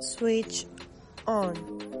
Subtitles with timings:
[0.00, 0.66] Switch
[1.26, 1.93] on.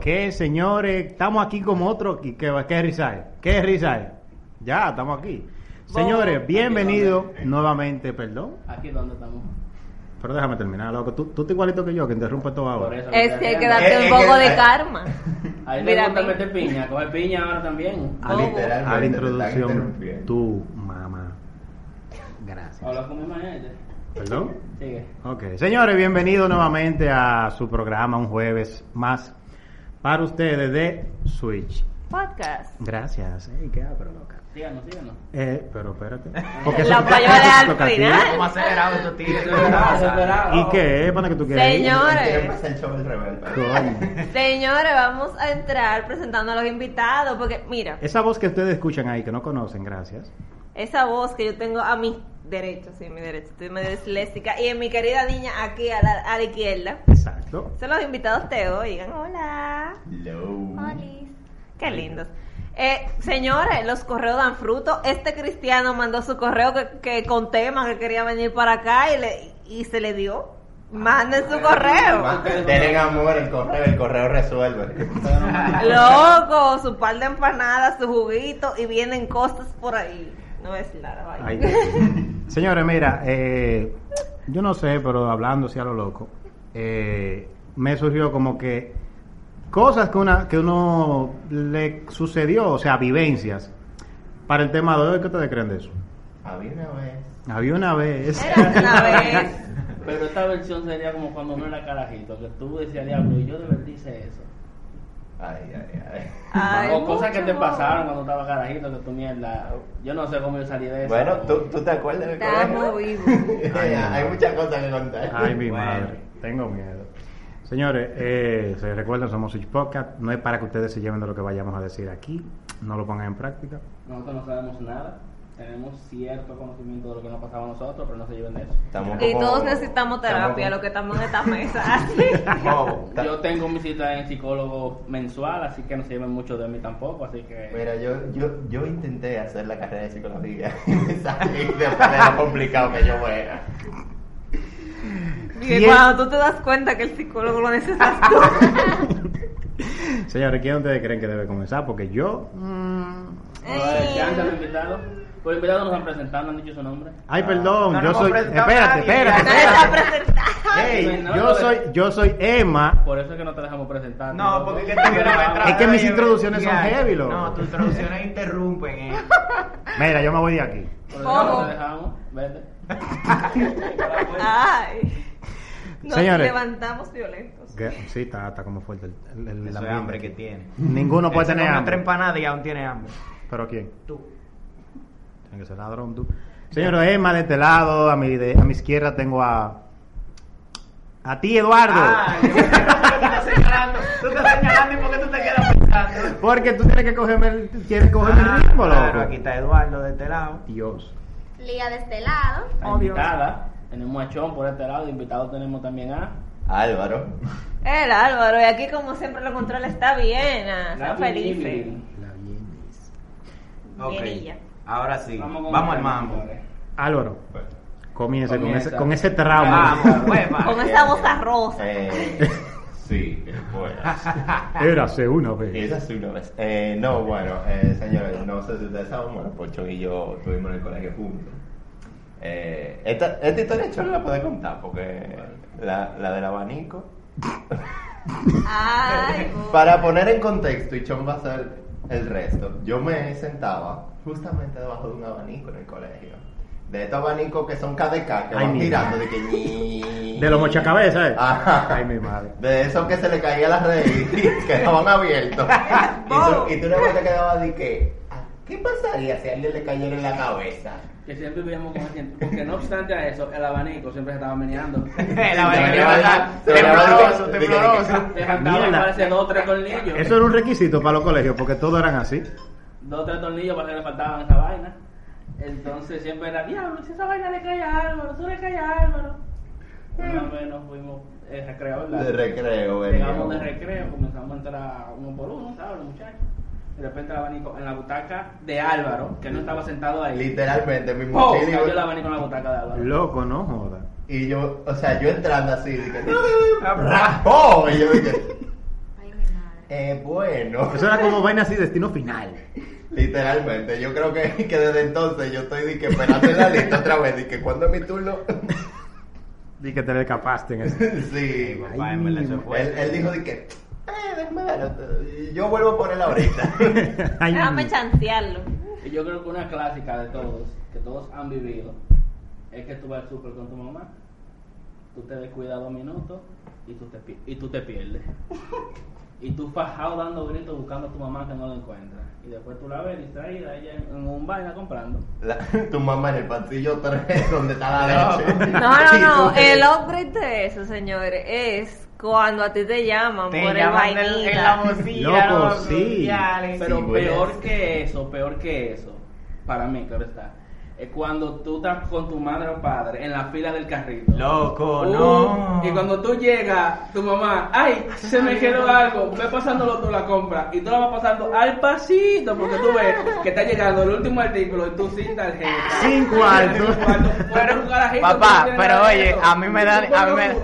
[0.00, 1.12] ¿Qué señores?
[1.12, 2.22] Estamos aquí como otro.
[2.22, 3.24] ¿Qué, qué, qué risa es?
[3.42, 4.08] ¿Qué risa es?
[4.60, 5.46] Ya, estamos aquí.
[5.84, 8.56] Señores, bienvenidos nuevamente, perdón.
[8.66, 9.42] Aquí donde estamos.
[10.22, 11.12] Pero déjame terminar, loco.
[11.12, 12.98] Tú, tú estás igualito que yo, que interrumpe todo ahora.
[12.98, 15.04] eso Es que hay que dar darte un poco de karma.
[15.66, 18.18] Ahí Mira, le gusta meter piña, coge piña ahora también.
[18.22, 21.32] A la Literalmente, te están introducción, tu mamá.
[22.46, 22.82] Gracias.
[22.82, 23.72] Habla con mi manete.
[24.14, 24.56] ¿Perdón?
[24.78, 25.06] Sigue.
[25.24, 25.44] Ok.
[25.56, 29.34] Señores, bienvenidos nuevamente a su programa, un jueves más
[30.02, 31.84] para ustedes de Switch.
[32.10, 32.74] Podcast.
[32.80, 33.48] Gracias.
[33.60, 34.36] Ey, qué pero loca.
[34.52, 35.14] Síganos, síganos.
[35.32, 36.28] Eh, pero espérate.
[36.32, 36.40] La
[36.76, 38.20] eso- payola al final.
[38.32, 39.46] ¿Cómo acelerado estos tigres?
[40.54, 41.12] ¿Y qué?
[41.14, 41.78] ¿Para que tú quieres?
[41.78, 41.84] ir?
[41.84, 42.50] Señores.
[43.56, 44.32] El.
[44.32, 47.36] Señores, vamos a entrar presentando a los invitados.
[47.38, 50.32] Porque, mira, Esa voz que ustedes escuchan ahí, que no conocen, gracias.
[50.74, 54.60] esa voz que yo tengo a mi derecha, sí, mi derecha, estoy medio disléxica.
[54.60, 56.98] Y en mi querida niña aquí a la, a la izquierda.
[57.06, 57.72] Exacto.
[57.78, 58.90] Son los invitados de hoy.
[58.90, 59.94] Digan hola.
[60.10, 60.38] Hello.
[61.78, 62.26] Qué lindos.
[62.76, 65.00] Eh, señores, los correos dan fruto.
[65.04, 69.18] Este cristiano mandó su correo que, que con tema que quería venir para acá y,
[69.18, 70.58] le, y se le dio.
[70.92, 72.42] Manden su correo.
[72.66, 75.08] Denle amor el correo, el correo resuelve.
[75.84, 80.34] Loco, su par de empanadas, su juguito y vienen cosas por ahí.
[80.62, 81.46] No es la vaina.
[81.46, 82.42] Ay.
[82.48, 83.94] Señores, mira, eh,
[84.48, 86.28] yo no sé, pero hablando así a lo loco,
[86.74, 88.92] eh, me surgió como que
[89.70, 93.72] cosas que, una, que uno le sucedió, o sea, vivencias,
[94.46, 95.20] para el tema de hoy.
[95.20, 95.90] ¿Qué ustedes creen de eso?
[96.44, 97.14] Había una vez.
[97.48, 98.44] Había una vez.
[98.44, 99.56] Era una vez.
[100.04, 103.58] Pero esta versión sería como cuando uno era carajito, que tú decías, diablo, y yo
[103.58, 104.40] de verdad hice eso.
[105.42, 106.30] Ay, ay, ay.
[106.52, 109.70] Ay, o cosas que te pasaron cuando estabas carajito, que tu mierda.
[110.04, 111.14] Yo no sé cómo yo salí de eso.
[111.14, 113.24] Bueno, ¿tú, ¿tú te acuerdas del Estamos colegio?
[113.24, 113.76] vivos.
[113.80, 115.30] Ay, Hay muchas cosas que contar.
[115.34, 115.84] Ay, mi Bueno.
[115.84, 117.00] madre, tengo miedo.
[117.62, 120.18] Señores, eh, se recuerdan, somos Switch Podcast.
[120.18, 122.44] No es para que ustedes se lleven de lo que vayamos a decir aquí.
[122.82, 123.78] No lo pongan en práctica.
[124.08, 125.18] Nosotros no sabemos nada.
[125.60, 128.62] Tenemos cierto conocimiento de lo que nos pasaba a nosotros, pero no se lleven de
[128.62, 128.72] eso.
[128.86, 132.08] Estamos Y como- todos necesitamos terapia, estamos lo que estamos en esta mesa.
[132.62, 136.66] como- Yo tengo mi cita en psicólogo mensual, así que no se lleven mucho de
[136.66, 137.70] mí tampoco, así que...
[137.76, 142.18] Mira, yo, yo, yo intenté hacer la carrera de psicología y me salí después de
[142.30, 143.62] lo complicado que yo era.
[145.60, 149.30] Y cuando tú te das cuenta que el psicólogo lo necesitas tú.
[150.26, 151.84] Señores, ¿quién ustedes creen que debe comenzar?
[151.84, 152.48] Porque yo.
[152.54, 154.14] mm, Ey.
[154.16, 155.00] ¿Ya han invitado?
[155.42, 157.12] Por invitados nos han presentado, no han dicho su nombre.
[157.26, 158.30] Ay, perdón, no yo nos soy.
[158.32, 160.10] Espérate, espérate, No espérate.
[160.10, 160.50] presentado.
[160.86, 163.02] Ey, No, yo no, soy, yo soy Emma.
[163.06, 164.34] Por eso es que no te dejamos presentar.
[164.34, 167.32] No, porque es que Es que mis introducciones son heavy, loco.
[167.32, 168.98] No, tus introducciones interrumpen.
[168.98, 169.12] Eh.
[169.98, 170.86] Mira, yo me voy de aquí.
[171.10, 171.64] Por eso no ¿Cómo?
[171.64, 172.60] te dejamos, vete.
[174.40, 175.24] Ay.
[176.02, 176.46] Nos Señores.
[176.46, 177.74] levantamos violentos.
[178.08, 179.98] Sí, está, está como fuerte el, el, el Eso es ambiente.
[179.98, 180.66] hambre que tiene.
[180.78, 181.82] Ninguno puede tener hambre.
[181.82, 183.12] otra empanada y aún tiene hambre.
[183.50, 183.90] ¿Pero quién?
[184.06, 184.20] Tú.
[185.48, 186.26] Tiene que ser ladrón tú.
[186.70, 189.82] Señor Emma, de este lado, a mi, de- a mi izquierda tengo a.
[191.24, 192.00] A ti, Eduardo.
[192.00, 193.98] Ah, yo pensé que tú estás señalando.
[194.20, 196.38] Tú estás señalando y por qué tú te quedas pensando.
[196.40, 198.96] Porque tú tienes que cogerme el, que cogerme Ah, el ritmo, loco.
[198.96, 200.58] claro, aquí está Eduardo de este lado.
[200.66, 201.12] Dios.
[201.58, 202.66] Lía de este lado.
[202.80, 203.66] La Oh, invitada.
[203.90, 206.30] Tenemos a Chon por este lado, de invitado tenemos también a...
[206.68, 207.26] Álvaro.
[207.84, 210.68] El Álvaro, y aquí como siempre lo control está bien.
[210.68, 211.64] Ah, La Están felices.
[211.64, 212.02] Vivi.
[212.22, 213.12] La vienes.
[214.00, 214.22] Ok.
[214.86, 215.36] Ahora sí.
[215.38, 216.44] Vamos Vamos, con al mambo.
[216.96, 217.36] Álvaro,
[218.14, 218.88] comience con Comienza.
[218.88, 219.98] ese, con ese trauma.
[220.04, 220.64] Vamos, hueva.
[220.64, 221.76] Con esa voz arroz.
[221.80, 222.50] Eh,
[223.06, 224.26] sí, que puedas.
[224.82, 225.74] Érase una vez.
[225.74, 226.52] Esa es una vez.
[226.58, 230.70] Eh, no, bueno, eh, señores, no sé si ustedes saben, bueno, Pocho y yo estuvimos
[230.70, 231.52] en el colegio juntos.
[232.42, 235.36] Eh, esta, esta historia Chon la puede contar, porque
[235.80, 237.04] la, la del abanico.
[238.66, 241.68] Ay, Para poner en contexto, y Chon va a hacer
[242.10, 246.30] el resto, yo me sentaba justamente debajo de un abanico en el colegio.
[246.90, 250.50] De estos abanicos que son KDK, que Ay, van mi girando, de que ñi- De
[250.50, 251.34] los mochacabezas, ¿eh?
[251.38, 251.86] Ajá.
[251.94, 252.50] Ay, mi madre.
[252.58, 255.66] De esos que se le caía la red y quedaban abiertos.
[256.26, 259.72] y, tú, y tú no te quedabas de que, "Ah, ¿qué pasaría si a alguien
[259.72, 260.90] le cayera en la cabeza?
[261.26, 262.44] Que siempre vivíamos con gente.
[262.44, 265.04] Porque no obstante a eso, el abanico siempre se estaba meneando.
[265.18, 266.10] El abanico
[266.64, 268.12] Se se tembloroso, de de tembloroso.
[268.34, 269.00] Le faltaban Mierda.
[269.00, 270.16] parece dos o tres tornillos.
[270.16, 272.42] Eso era un requisito para los colegios, porque todos eran así.
[273.02, 274.96] Dos o tres tornillos para que le faltaban esa vaina.
[275.60, 278.90] Entonces siempre era, diablo, si esa vaina le cae a Álvaro, tú le cae a
[278.90, 279.36] Álvaro.
[280.18, 281.20] Una vez nos fuimos
[281.50, 282.20] eh, recreo, ¿verdad?
[282.24, 283.12] De recreo, eh.
[283.12, 285.96] Llegamos de recreo, comenzamos a entrar uno por uno, ¿sabes?
[285.98, 286.40] Los muchachos.
[287.00, 290.36] De repente el abanico en la butaca de Álvaro, que no estaba sentado ahí.
[290.36, 291.32] Literalmente, mi ¡pum!
[291.40, 293.04] mochila Cayó el abanico en la butaca de Álvaro.
[293.04, 294.00] Loco, no joda.
[294.28, 296.22] Y yo, o sea, yo entrando así, dije,
[296.82, 297.88] ¡Rajo!
[297.90, 298.32] Y yo dije,
[299.20, 299.80] Ay, mi madre.
[299.88, 300.92] eh, bueno.
[300.94, 302.52] Eso era como vaina así, destino final.
[303.10, 307.16] Literalmente, yo creo que, que desde entonces yo estoy que esperando en la lista otra
[307.18, 308.36] vez, de que cuando es mi turno.
[309.82, 310.96] Y que te le escapaste en eso.
[311.32, 312.82] sí, Papá, en verdad, eso fue.
[312.82, 313.68] él, él dijo de que,
[314.10, 314.90] eh, déjame darlo,
[315.24, 316.74] y yo vuelvo a ponerla ahorita.
[317.40, 318.60] Déjame chancearlo.
[319.04, 321.92] Y yo creo que una clásica de todos, que todos han vivido,
[322.72, 324.08] es que tú vas al súper con tu mamá,
[325.14, 326.40] tú te descuidas dos minutos
[326.86, 328.22] y tú te, y tú te pierdes.
[329.42, 332.20] Y tú fajado dando gritos buscando a tu mamá que no la encuentras.
[332.46, 335.18] Y después tú la ves distraída, ella en, en un vaina comprando.
[335.40, 335.56] La-
[335.90, 338.66] tu mamá en el pasillo 3 donde está la leche.
[338.66, 339.18] No, no,
[339.50, 339.52] no.
[339.56, 344.08] El upgrade de eso, señores, es cuando a ti te llaman Te por el llaman
[344.10, 344.76] en, en la vainita.
[344.76, 346.26] bocina, Loco, loco, sí.
[346.78, 347.24] Pero Sí, güey.
[347.24, 349.16] peor que eso, peor que eso,
[349.66, 350.54] para mí, claro está,
[351.00, 354.32] es cuando tú estás con tu madre o padre en la fila del carrito.
[354.36, 355.80] Loco, Uh, no.
[355.84, 360.24] Y cuando tú llegas, tu mamá, ay, se me quedó algo, ve pasándolo tú la
[360.26, 360.68] compra.
[360.72, 364.40] Y tú la vas pasando al pasito, porque tú ves que está llegando el último
[364.40, 365.70] artículo y tú sin tarjeta.
[366.02, 366.84] Sin cuarto.
[366.86, 367.30] Sin cuarto.
[367.54, 370.56] Pero, papá, pero oye, a mí me da, Y tú a mí me,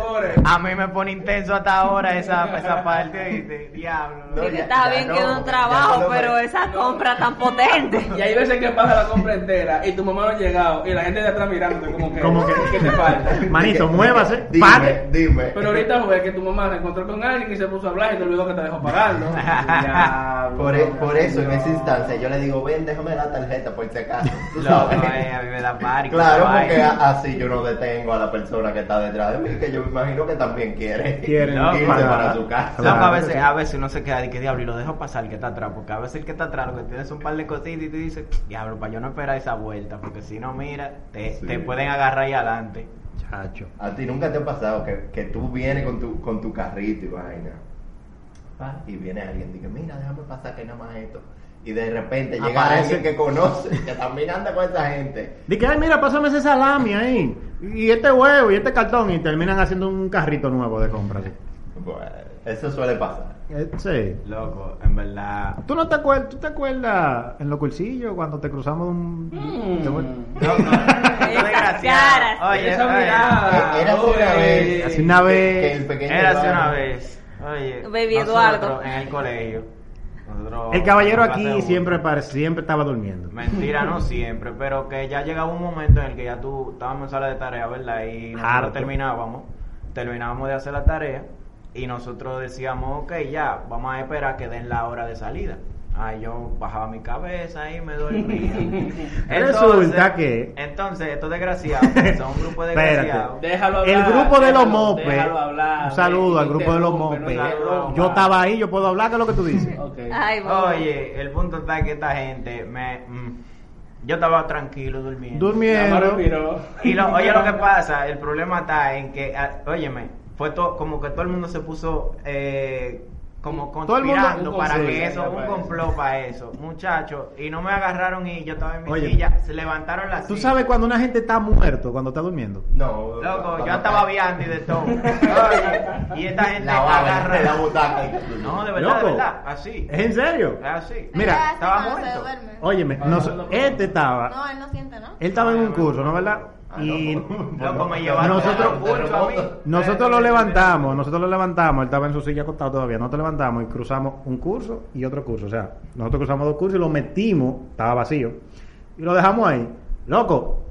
[0.45, 4.17] a mí me pone intenso hasta ahora esa, esa parte y de diablo.
[4.35, 7.35] No, Sí, que ya- está ya bien no, que no trabajo, pero esa compra tan
[7.37, 8.07] potente.
[8.17, 11.03] Y hay veces que pasa la compra entera y tu mamá no llegado y la
[11.03, 13.31] gente de atrás mirándote como que, Como que- ¿qué te falta?
[13.51, 14.47] Manito, muévase.
[14.51, 15.45] Dime, dime.
[15.55, 18.15] Pero ahorita fue que tu mamá se encontró con alguien y se puso a hablar
[18.15, 18.81] y te olvidó que te dejó.
[18.81, 19.27] Diablo.
[20.57, 23.91] Por, e- por eso, en esa instancia, yo le digo, ven, déjame la tarjeta por
[23.91, 24.31] si acaso.
[24.55, 24.99] Tú sabes.
[25.03, 26.15] eh, a mí me da pánico.
[26.17, 29.73] Claro, porque así yo no detengo a la persona que está detrás de mí, que
[29.73, 32.73] yo me imagino que también quiere, Quiere, irse para su casa.
[32.77, 33.05] Claro.
[33.05, 35.31] a veces, a veces uno se queda y que diablo y lo dejo pasar el
[35.31, 37.37] que está atrás, porque a veces el que está atrás lo que tienes un par
[37.37, 40.53] de cositas y tú dices, diablo, para yo no esperar esa vuelta, porque si no,
[40.53, 41.47] mira, te, Sí.
[41.47, 42.87] te pueden agarrar ahí adelante.
[43.31, 43.67] Chacho.
[43.79, 47.07] A ti nunca te ha pasado que, que tú vienes con tu, con tu carrito
[47.07, 47.51] y vaina.
[48.59, 51.21] pa, Y viene alguien y dice, mira, déjame pasar que nada más esto.
[51.65, 52.95] Y de repente llega Aparece.
[52.95, 55.39] alguien que conoce, que también anda con esa gente.
[55.49, 57.37] Dice, ay, mira, pásame ese salami ahí.
[57.75, 59.11] Y este huevo y este cartón.
[59.11, 61.21] Y terminan haciendo un carrito nuevo de compra.
[61.85, 62.01] Bueno,
[62.47, 63.37] eso suele pasar.
[63.51, 64.17] Eh, sí.
[64.29, 65.57] Loco, en verdad.
[65.67, 69.29] ¿Tú no te acuerdas, tú te acuerdas en los cursillos cuando te cruzamos un...
[69.31, 70.41] Mm.
[70.41, 70.59] Esas
[71.43, 71.83] desgraciado.
[71.83, 72.41] caras.
[72.51, 73.79] Oye, Esa oye, mirada.
[73.79, 74.87] Eh, érase una vez.
[74.87, 75.91] Hace una vez.
[76.01, 77.23] Era Eduardo- una vez.
[77.47, 78.83] Oye, Baby Eduardo.
[78.83, 79.65] En el colegio.
[80.29, 83.31] nosotros- El caballero aquí siempre, siempre estaba durmiendo.
[83.31, 87.05] Mentira, no siempre, pero que ya llegaba un momento en el que ya tú estábamos
[87.05, 88.05] en sala de tarea, ¿verdad?
[88.05, 89.43] Y nosotros terminábamos,
[89.93, 91.23] terminábamos de hacer la tarea
[91.77, 95.57] y nosotros decíamos, ok, ya, vamos a esperar que den la hora de salida.
[95.99, 98.53] Ay, yo bajaba mi cabeza y me dormía.
[99.29, 103.41] Resulta que- Entonces, estos desgraciados, son un grupo de desgraciados.
[103.41, 105.07] Déjalo El hablar, grupo de los mopes.
[105.07, 107.39] déjalo hablar, Un saludo al grupo de los no mopes.
[107.95, 109.79] Yo estaba ahí, yo puedo hablar, ¿qué es lo que tú dices?
[109.87, 109.99] Ok.
[110.13, 110.67] Ay, bobo.
[110.67, 112.99] Oye, el punto está que esta gente me...
[113.09, 113.39] mm,
[114.05, 115.47] yo estaba tranquilo durmiendo.
[115.47, 116.21] Durmiendo.
[116.85, 120.77] Y lo, oye lo que pasa, el problema está en que, ah, óyeme, fue to-
[120.77, 123.07] como que todo el mundo se puso eh,
[123.43, 125.53] como Todo el mundo- conspirando un para que eso, un eso.
[125.55, 129.09] complot para eso, muchachos, y no me agarraron y yo estaba en mi Oye.
[129.11, 132.65] silla, se levantaron las ¿Tú sabes cuando una gente está muerto, cuando está durmiendo?
[132.75, 134.07] No, Loco, no, yo no, estaba no.
[134.09, 134.83] viendo y de todo.
[134.85, 137.41] Oye, y esta gente La agarra.
[137.41, 138.03] la butaca.
[138.43, 139.07] No, de verdad, Loco.
[139.07, 139.87] de verdad, así.
[139.93, 140.59] ¿Es en serio?
[140.61, 141.11] Es así.
[141.15, 142.25] Mira, estaba muerto.
[142.63, 145.07] Óyeme, nos- este estaba, No, él no siente, ¿no?
[145.21, 146.41] él estaba en un curso, ¿no verdad?
[146.71, 147.15] Ah, Y
[147.59, 148.29] no.
[148.29, 148.81] Nosotros-
[149.65, 153.63] nosotros lo levantamos, nosotros lo levantamos, él estaba en su silla acostado todavía, nosotros levantamos
[153.63, 156.89] y cruzamos un curso y otro curso, o sea, nosotros cruzamos dos cursos y lo
[156.89, 158.33] metimos, estaba vacío,
[158.99, 159.69] y lo dejamos ahí.
[160.09, 160.65] Loco,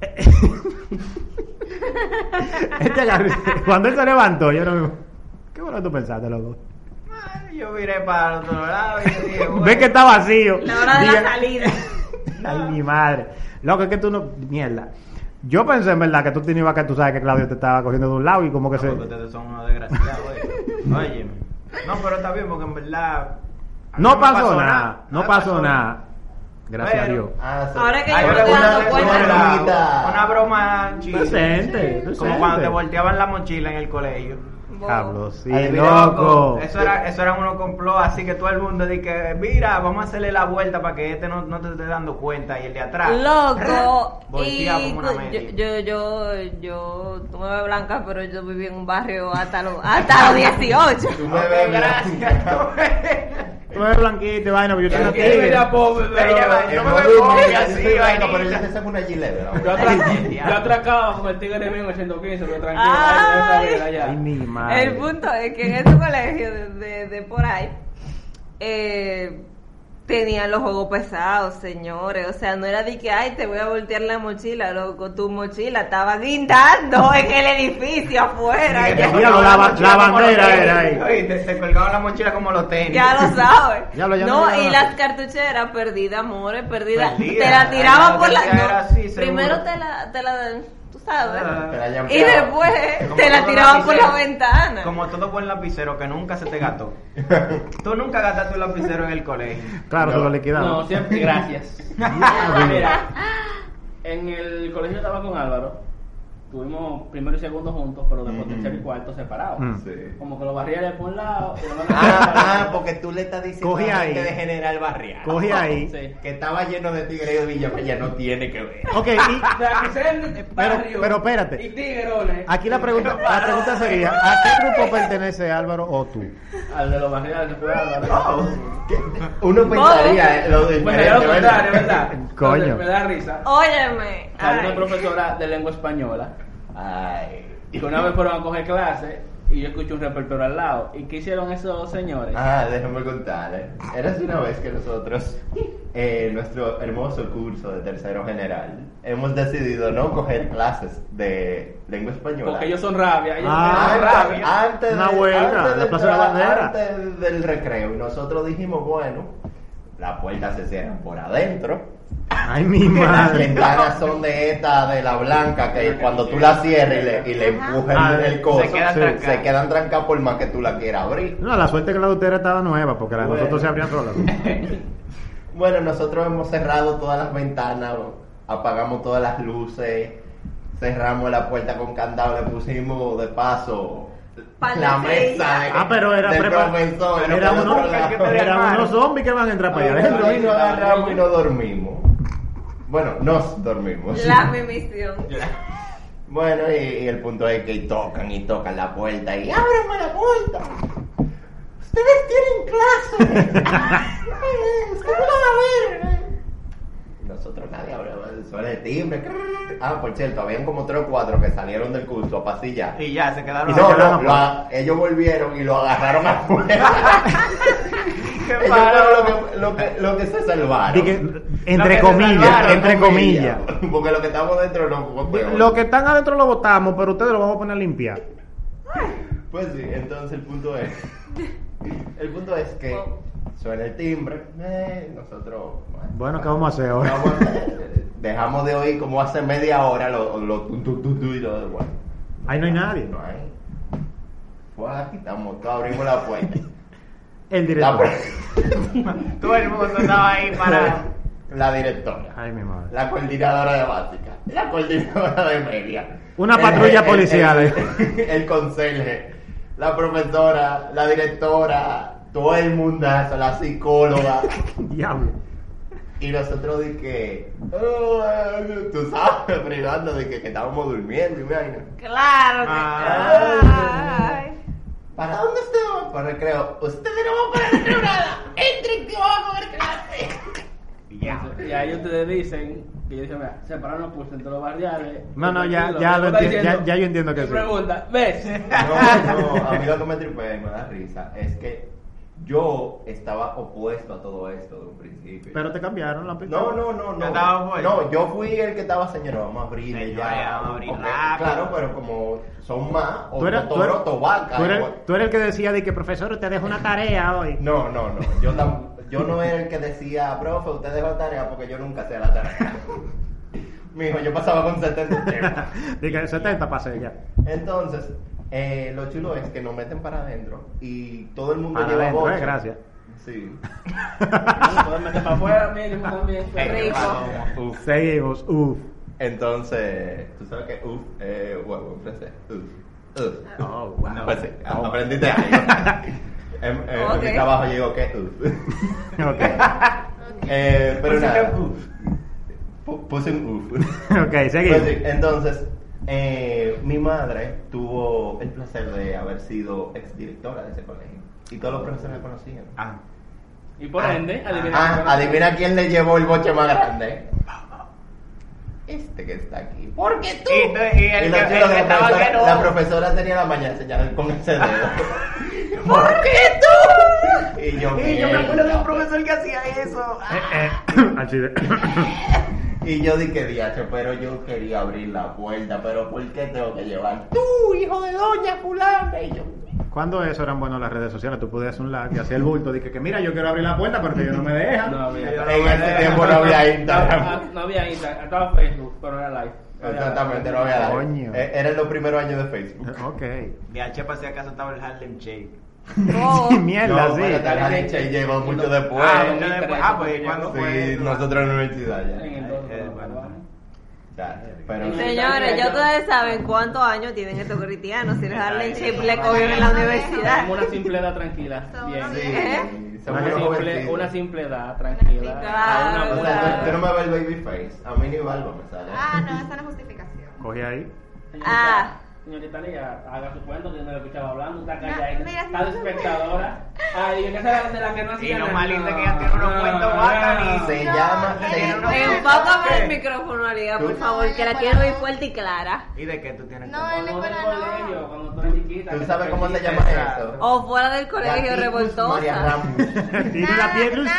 [2.80, 3.34] este agarró-
[3.64, 4.90] cuando él se levantó, yo no
[5.54, 6.56] ¿Qué bueno tú pensaste, loco?
[7.10, 9.64] Ay, Yo miré para el otro lado y yo dije, bueno.
[9.64, 10.58] Ve que está vacío.
[10.62, 11.66] La hora de la salida.
[12.44, 13.26] Ay, mi madre.
[13.62, 14.24] Loco, es que tú no.
[14.50, 14.88] Mierda.
[15.42, 18.08] Yo pensé en verdad que tú tenías que tú sabes que Claudio te estaba cogiendo
[18.08, 18.88] de un lado y como que No, se.
[18.88, 20.26] porque ustedes son unos desgraciados.
[20.96, 21.26] Oye.
[21.86, 23.28] No, pero está bien porque en verdad.
[23.98, 26.04] No pasó nada, no pasó nada.
[26.68, 27.30] Gracias Pero- a Dios.
[27.40, 27.78] Ah, sí.
[27.78, 29.16] Ahora que yo me una- estoy dando una- cuenta.
[29.34, 30.06] una- bromita.
[30.10, 31.18] Una broma chile.
[31.20, 34.36] Decente, Como cuando te volteaban la mochila en el colegio.
[34.78, 36.58] Diablo, sí, loco.
[36.62, 40.08] Eso era, eso era uno complot, así que todo el mundo dice, mira, vamos a
[40.08, 42.80] hacerle la vuelta para que este no, no te esté dando cuenta y el de
[42.80, 43.10] atrás.
[43.12, 44.20] Loco.
[44.28, 45.40] Voltea y como una cu- media.
[45.50, 49.62] yo, yo, yo, yo, tú me ves blanca, pero yo viví en un barrio hasta
[49.62, 51.08] los, hasta los 18.
[51.16, 52.44] Tú me ves Gracias.
[53.76, 55.30] Tú eres blanquito y vaina, pero yo soy una Que El
[56.76, 58.26] no me veo pobre así, vainita.
[58.32, 59.40] pero yo te saco una gilet.
[59.64, 62.90] Yo, atra- yo atracaba con el tigre mío en el 115, pero tranquilo,
[64.04, 64.16] Ay.
[64.16, 64.82] mi madre.
[64.82, 67.68] El punto es que en ese colegio de, de, de por ahí
[68.60, 69.42] eh,
[70.06, 72.26] tenían los juegos pesados, señores.
[72.28, 75.10] O sea, no era de que, ay, te voy a voltear la mochila, loco.
[75.12, 78.88] Tu mochila estaba guindando en el edificio afuera.
[78.90, 80.98] Ya, la bandera era ahí.
[81.02, 82.92] Oíste, se colgaba la mochila como los tenis.
[82.92, 83.82] ya lo sabes.
[83.94, 87.12] Ya lo- ya no, no y las cartucheras perdidas, amores, perdidas.
[87.12, 87.44] Perdida.
[87.44, 88.40] Te la tiraban por la.
[88.52, 90.36] no, así, primero te la, te la.
[91.06, 91.42] Sabes.
[91.44, 91.70] Ah.
[92.08, 92.72] Te y después
[93.16, 94.82] te la tiraban por la ventana.
[94.82, 96.92] Como todo buen lapicero que nunca se te gastó.
[97.84, 99.62] Tú nunca gastaste un lapicero en el colegio.
[99.88, 100.88] Claro, se lo No, liquidamos.
[100.88, 101.78] siempre, gracias.
[101.96, 103.08] Mira,
[104.02, 105.85] en el colegio estaba con Álvaro.
[106.60, 108.54] Tuvimos primero y segundo juntos, pero después Ujú.
[108.54, 109.60] tercero y cuarto separados.
[109.60, 109.76] Mm.
[109.84, 109.90] Sí.
[110.18, 111.54] Como que los barriales por un lado
[111.90, 114.14] Ah, ah, porque tú le estás diciendo la ahí.
[114.14, 115.86] de General Barrial Cogí ahí.
[115.90, 116.14] Sí.
[116.22, 118.80] que estaba lleno de tigres y de Villa que ya no tiene que ver.
[118.94, 119.10] Ok, y
[119.54, 121.62] O sea, que sean barrios pero espérate.
[121.62, 122.44] Y tiguerones.
[122.48, 126.24] aquí la pregunta, la pregunta sería, ¿a qué grupo pertenece Álvaro o tú?
[126.74, 128.48] Al de los barriales fue Álvaro.
[128.88, 128.94] Que
[129.42, 132.08] Uno pensaría eh, lo de Bueno, lo contrario, ¿verdad?
[132.34, 132.54] Coño.
[132.64, 133.40] Entonces, Me da risa.
[133.44, 134.30] Óyeme.
[134.38, 136.30] Hay una profesora de lengua española
[136.76, 137.46] Ay.
[137.72, 140.90] que una vez fueron a coger clase y yo escucho un repertorio al lado.
[140.94, 142.34] ¿Y qué hicieron esos señores?
[142.36, 143.66] Ah, déjame contarle.
[143.96, 145.38] Era así una vez que nosotros,
[145.94, 152.50] eh, nuestro hermoso curso de tercero general, hemos decidido no coger clases de lengua española.
[152.52, 153.38] Porque ellos son rabia.
[153.38, 154.62] Ellos Ah, rabia.
[154.64, 156.66] antes Una de- antes la de Plaza de la entrar- Bandera.
[156.66, 157.94] Antes del recreo.
[157.94, 159.26] Y nosotros dijimos, bueno,
[159.98, 161.80] las puertas se cierran por adentro.
[162.48, 163.38] Ay, mi Las madre.
[163.46, 167.34] ventanas son de esta, de la blanca, que cuando tú la cierras y le, y
[167.34, 169.00] le empujas Ah, el, coso, se quedan Sí.
[169.00, 169.36] trancadas.
[169.36, 171.36] se quedan trancadas por más que tú la quieras abrir.
[171.40, 173.40] No, la suerte que la de ustedes estaba nueva, porque la de Bueno.
[173.42, 174.14] nosotros se abrían solas.
[175.54, 177.94] Bueno, nosotros hemos cerrado todas las ventanas,
[178.46, 180.10] apagamos todas las luces,
[180.78, 184.10] cerramos la puerta con candado, le pusimos de paso
[184.60, 187.22] la mesa de, Ah, pero era profesor.
[187.30, 187.76] Era uno-
[188.76, 190.26] unos zombies que van a entrar para allá adentro.
[190.26, 191.94] Ahí nos agarramos y nos dormimos.
[192.96, 194.24] Bueno, nos dormimos.
[194.24, 195.26] La mi misión.
[196.28, 200.12] Bueno, y, y el punto es que tocan y tocan la puerta y ¡ábrame la
[200.12, 200.58] puerta!
[201.80, 203.52] ¡Ustedes tienen clase!
[204.92, 206.15] ¡Ustedes van a ver!
[207.36, 208.10] Nosotros nadie abre,
[208.48, 209.22] suena el timbre.
[209.80, 213.00] Ah, por cierto, habían como tres o cuatro que salieron del curso a pasillar.
[213.00, 216.92] Y ya, se quedaron Y No, no, ellos volvieron y lo agarraron afuera.
[218.46, 218.98] Ellos malo.
[218.98, 221.04] fueron lo que, lo, que, lo que se salvaron.
[221.04, 223.58] Que, entre comillas, salvaron, entre comillas.
[223.90, 225.58] Porque lo que estamos dentro no fue.
[225.58, 228.22] Lo que están adentro lo botamos, pero ustedes lo vamos a poner a limpiar.
[229.50, 230.90] Pues sí, entonces el punto es.
[232.18, 232.96] El punto es que
[233.56, 234.42] suena el timbre.
[234.60, 235.72] eh, nosotros.
[236.16, 237.10] Bueno, ¿qué vamos a hacer ahora?
[237.12, 238.06] vamos a hacer?
[238.20, 241.60] Dejamos de oír como hace media hora lo, lo tu, tu, tu, tu, y lo
[241.60, 241.88] de bueno.
[242.46, 243.04] Ahí no hay nadie.
[243.10, 243.36] No hay.
[244.76, 246.58] Pues aquí estamos, todos abrimos la puerta.
[247.50, 248.08] El La, director.
[249.40, 251.04] Todo el mundo estaba ahí para...
[251.54, 252.34] la directora.
[252.36, 252.88] Ay, mi madre.
[252.92, 256.06] La coordinadora de básica, la coordinadora de media.
[256.36, 257.72] Una patrulla policial, El,
[258.18, 259.34] el, el conserje,
[259.78, 264.42] la profesora, la directora, todo el mundazo, la psicóloga.
[264.78, 265.30] Diablo.
[266.20, 268.22] Y nosotros de que, oh,
[268.92, 271.78] tú sabes, privando de que, que estábamos durmiendo y vaina.
[271.96, 274.52] Claro que ay.
[275.14, 276.12] ¿Para dónde estamos?
[276.12, 276.78] Para recreo.
[276.82, 278.38] Ustedes no van para recreo nada.
[278.56, 281.66] Entren que vamos a ver clase.
[281.68, 285.22] Y ahí ustedes dicen, que yo dije, mira, separar los cursos entre los barriales.
[285.36, 287.48] No, no, ya- ya lo está enti- diciendo, ya- ya yo entiendo que sí.
[287.48, 288.44] pregunta, ¿ves?
[288.46, 291.95] No, no, a mí lo que me tripea y me da risa es que
[292.44, 295.52] yo estaba opuesto a todo esto de un principio.
[295.52, 297.18] Pero te cambiaron la No, no, no, no.
[297.18, 297.82] Yo.
[297.82, 300.50] No, yo fui el que estaba, señora, vamos a abrir Señora, ya.
[300.52, 300.92] vamos a abrir.
[301.38, 304.56] Claro, pero como son más, o Tú eres, tú eres- o vaca.
[304.58, 304.94] tú eres- igual.
[305.06, 307.56] tú eres el que decía de que profesor te dejo una tarea hoy.
[307.60, 308.20] No, no, no.
[308.42, 312.02] Yo, tam- yo no era el que decía, profe, usted dejó tarea porque yo nunca
[312.02, 312.76] hacía la tarea.
[313.94, 315.54] Mijo, yo pasaba con 70 temas.
[316.02, 317.12] Dije, 70 pasé ya.
[317.46, 318.10] Entonces,
[318.50, 322.02] eh, lo chulo es que nos meten para adentro y todo el mundo Para lleva
[322.04, 322.36] adentro, boche.
[322.36, 322.76] eh, gracias.
[323.24, 323.58] Sí.
[324.18, 326.44] Para afuera, mínimo también.
[326.54, 326.96] Rico.
[327.70, 327.84] Uf.
[327.84, 328.78] Seguimos, uff.
[329.18, 332.30] Entonces, tú sabes que uf, eh, huevo en francés.
[332.50, 333.22] Uf.
[333.22, 333.60] Uf.
[333.60, 334.24] Oh, wow.
[334.26, 335.56] Pues sí, aprendiste algo.
[336.62, 337.22] en, en- en Ok.
[337.22, 338.50] mi trabajo llegó que uf.
[339.26, 339.40] Ok,
[340.48, 341.52] Eh, pero Pusiste nada.
[343.08, 343.72] Puse un uf.
[344.10, 344.82] ok, Pues seguimos.
[344.82, 345.66] sí, entonces,
[346.06, 351.20] eh, mi madre tuvo el placer de haber sido exdirectora de ese colegio.
[351.50, 352.64] Y todos los profesores la conocían.
[352.76, 352.94] Ah,
[353.78, 354.74] Y por ende, adivina.
[354.74, 357.28] Ah, quién- adivina quién le llevó el boche más grande.
[358.88, 359.92] Este que está aquí.
[359.96, 360.50] Porque tú.
[360.52, 362.46] Y tú- y el Y lo que- chulo el que la estaba profesora- que no.
[362.46, 364.62] La profesora tenía la mañana señalar con ese dedo.
[365.86, 367.60] ¿Por qué tú?
[367.60, 370.18] Y yo, Y yo me acuerdo de un profesor que hacía eso.
[372.86, 376.84] Y yo dije, diacho, pero yo quería abrir la puerta, pero ¿por qué tengo que
[376.84, 377.28] llevar?
[377.30, 379.12] Tú, hijo de doña fulana.
[379.20, 379.42] Y yo,
[379.90, 381.40] ¿Cuándo eso eran buenas las redes sociales?
[381.40, 382.70] Tú podías un like y hacía el bulto.
[382.70, 384.90] Dije que mira, yo quiero abrir la puerta, pero que ellos no me dejan.
[384.90, 385.30] No había.
[385.30, 387.54] en ese tiempo no había Instagram.
[387.54, 389.52] No había Instagram, estaba Facebook, pero era live.
[389.82, 391.34] Exactamente, no había Coño.
[391.34, 392.94] Eh, Eran los primeros años de Facebook.
[393.04, 393.20] Ok.
[393.72, 395.65] De H para si acaso estaba el Harlem Shake.
[396.16, 396.48] Oh.
[396.50, 397.22] Sí, mierda, No, sí.
[397.22, 399.04] pero tal vez Che llegó mucho después.
[399.06, 399.80] Ah, mucho después.
[399.82, 400.96] Ah, pues ¿cuándo porque fue?
[400.96, 402.38] Sí, nosotros en la universidad En ya.
[402.38, 403.22] el dos, Eh, bueno.
[404.66, 408.16] pero Señores, ya ustedes saben cuántos años tienen estos cristianos.
[408.18, 410.40] Si les Harlem Shake le cogieron en la universidad.
[410.42, 411.64] Como una simple edad tranquila.
[411.86, 412.04] Bien.
[412.14, 413.00] Sí, ¿Eh?
[413.04, 415.40] somos Una simple, una simple edad tranquila.
[415.40, 417.72] Claro, una O sea, tú, no me ves el baby face.
[417.84, 418.90] A mí ni barba me sale.
[418.96, 420.28] Ah, no, esa no es justificación.
[420.42, 420.92] Cogí ahí.
[421.44, 421.92] Ah.
[422.26, 425.64] Señorita Lía, haga su cuento que yo no la escuchaba hablando, está No, mira, está
[425.64, 426.58] de espectadora.
[426.96, 429.02] Ay, que esa era de la que no Y hacía lo más lindo es que
[429.02, 430.66] ella tiene unos cuentos bacanísimos.
[430.66, 431.36] Se llama.
[431.94, 435.84] Enfócame el micrófono, Alía, por favor, que la quiero oír fuerte y clara.
[435.96, 437.12] ¿Y de qué tú tienes No, en no.
[437.12, 438.90] colegio, cuando tú eras chiquita.
[438.90, 440.36] ¿Tú que sabes cómo se llama eso?
[440.40, 442.44] O fuera del colegio Gaticus María revoltosa.
[442.44, 442.76] Ramos.
[443.32, 444.12] Tira la piedra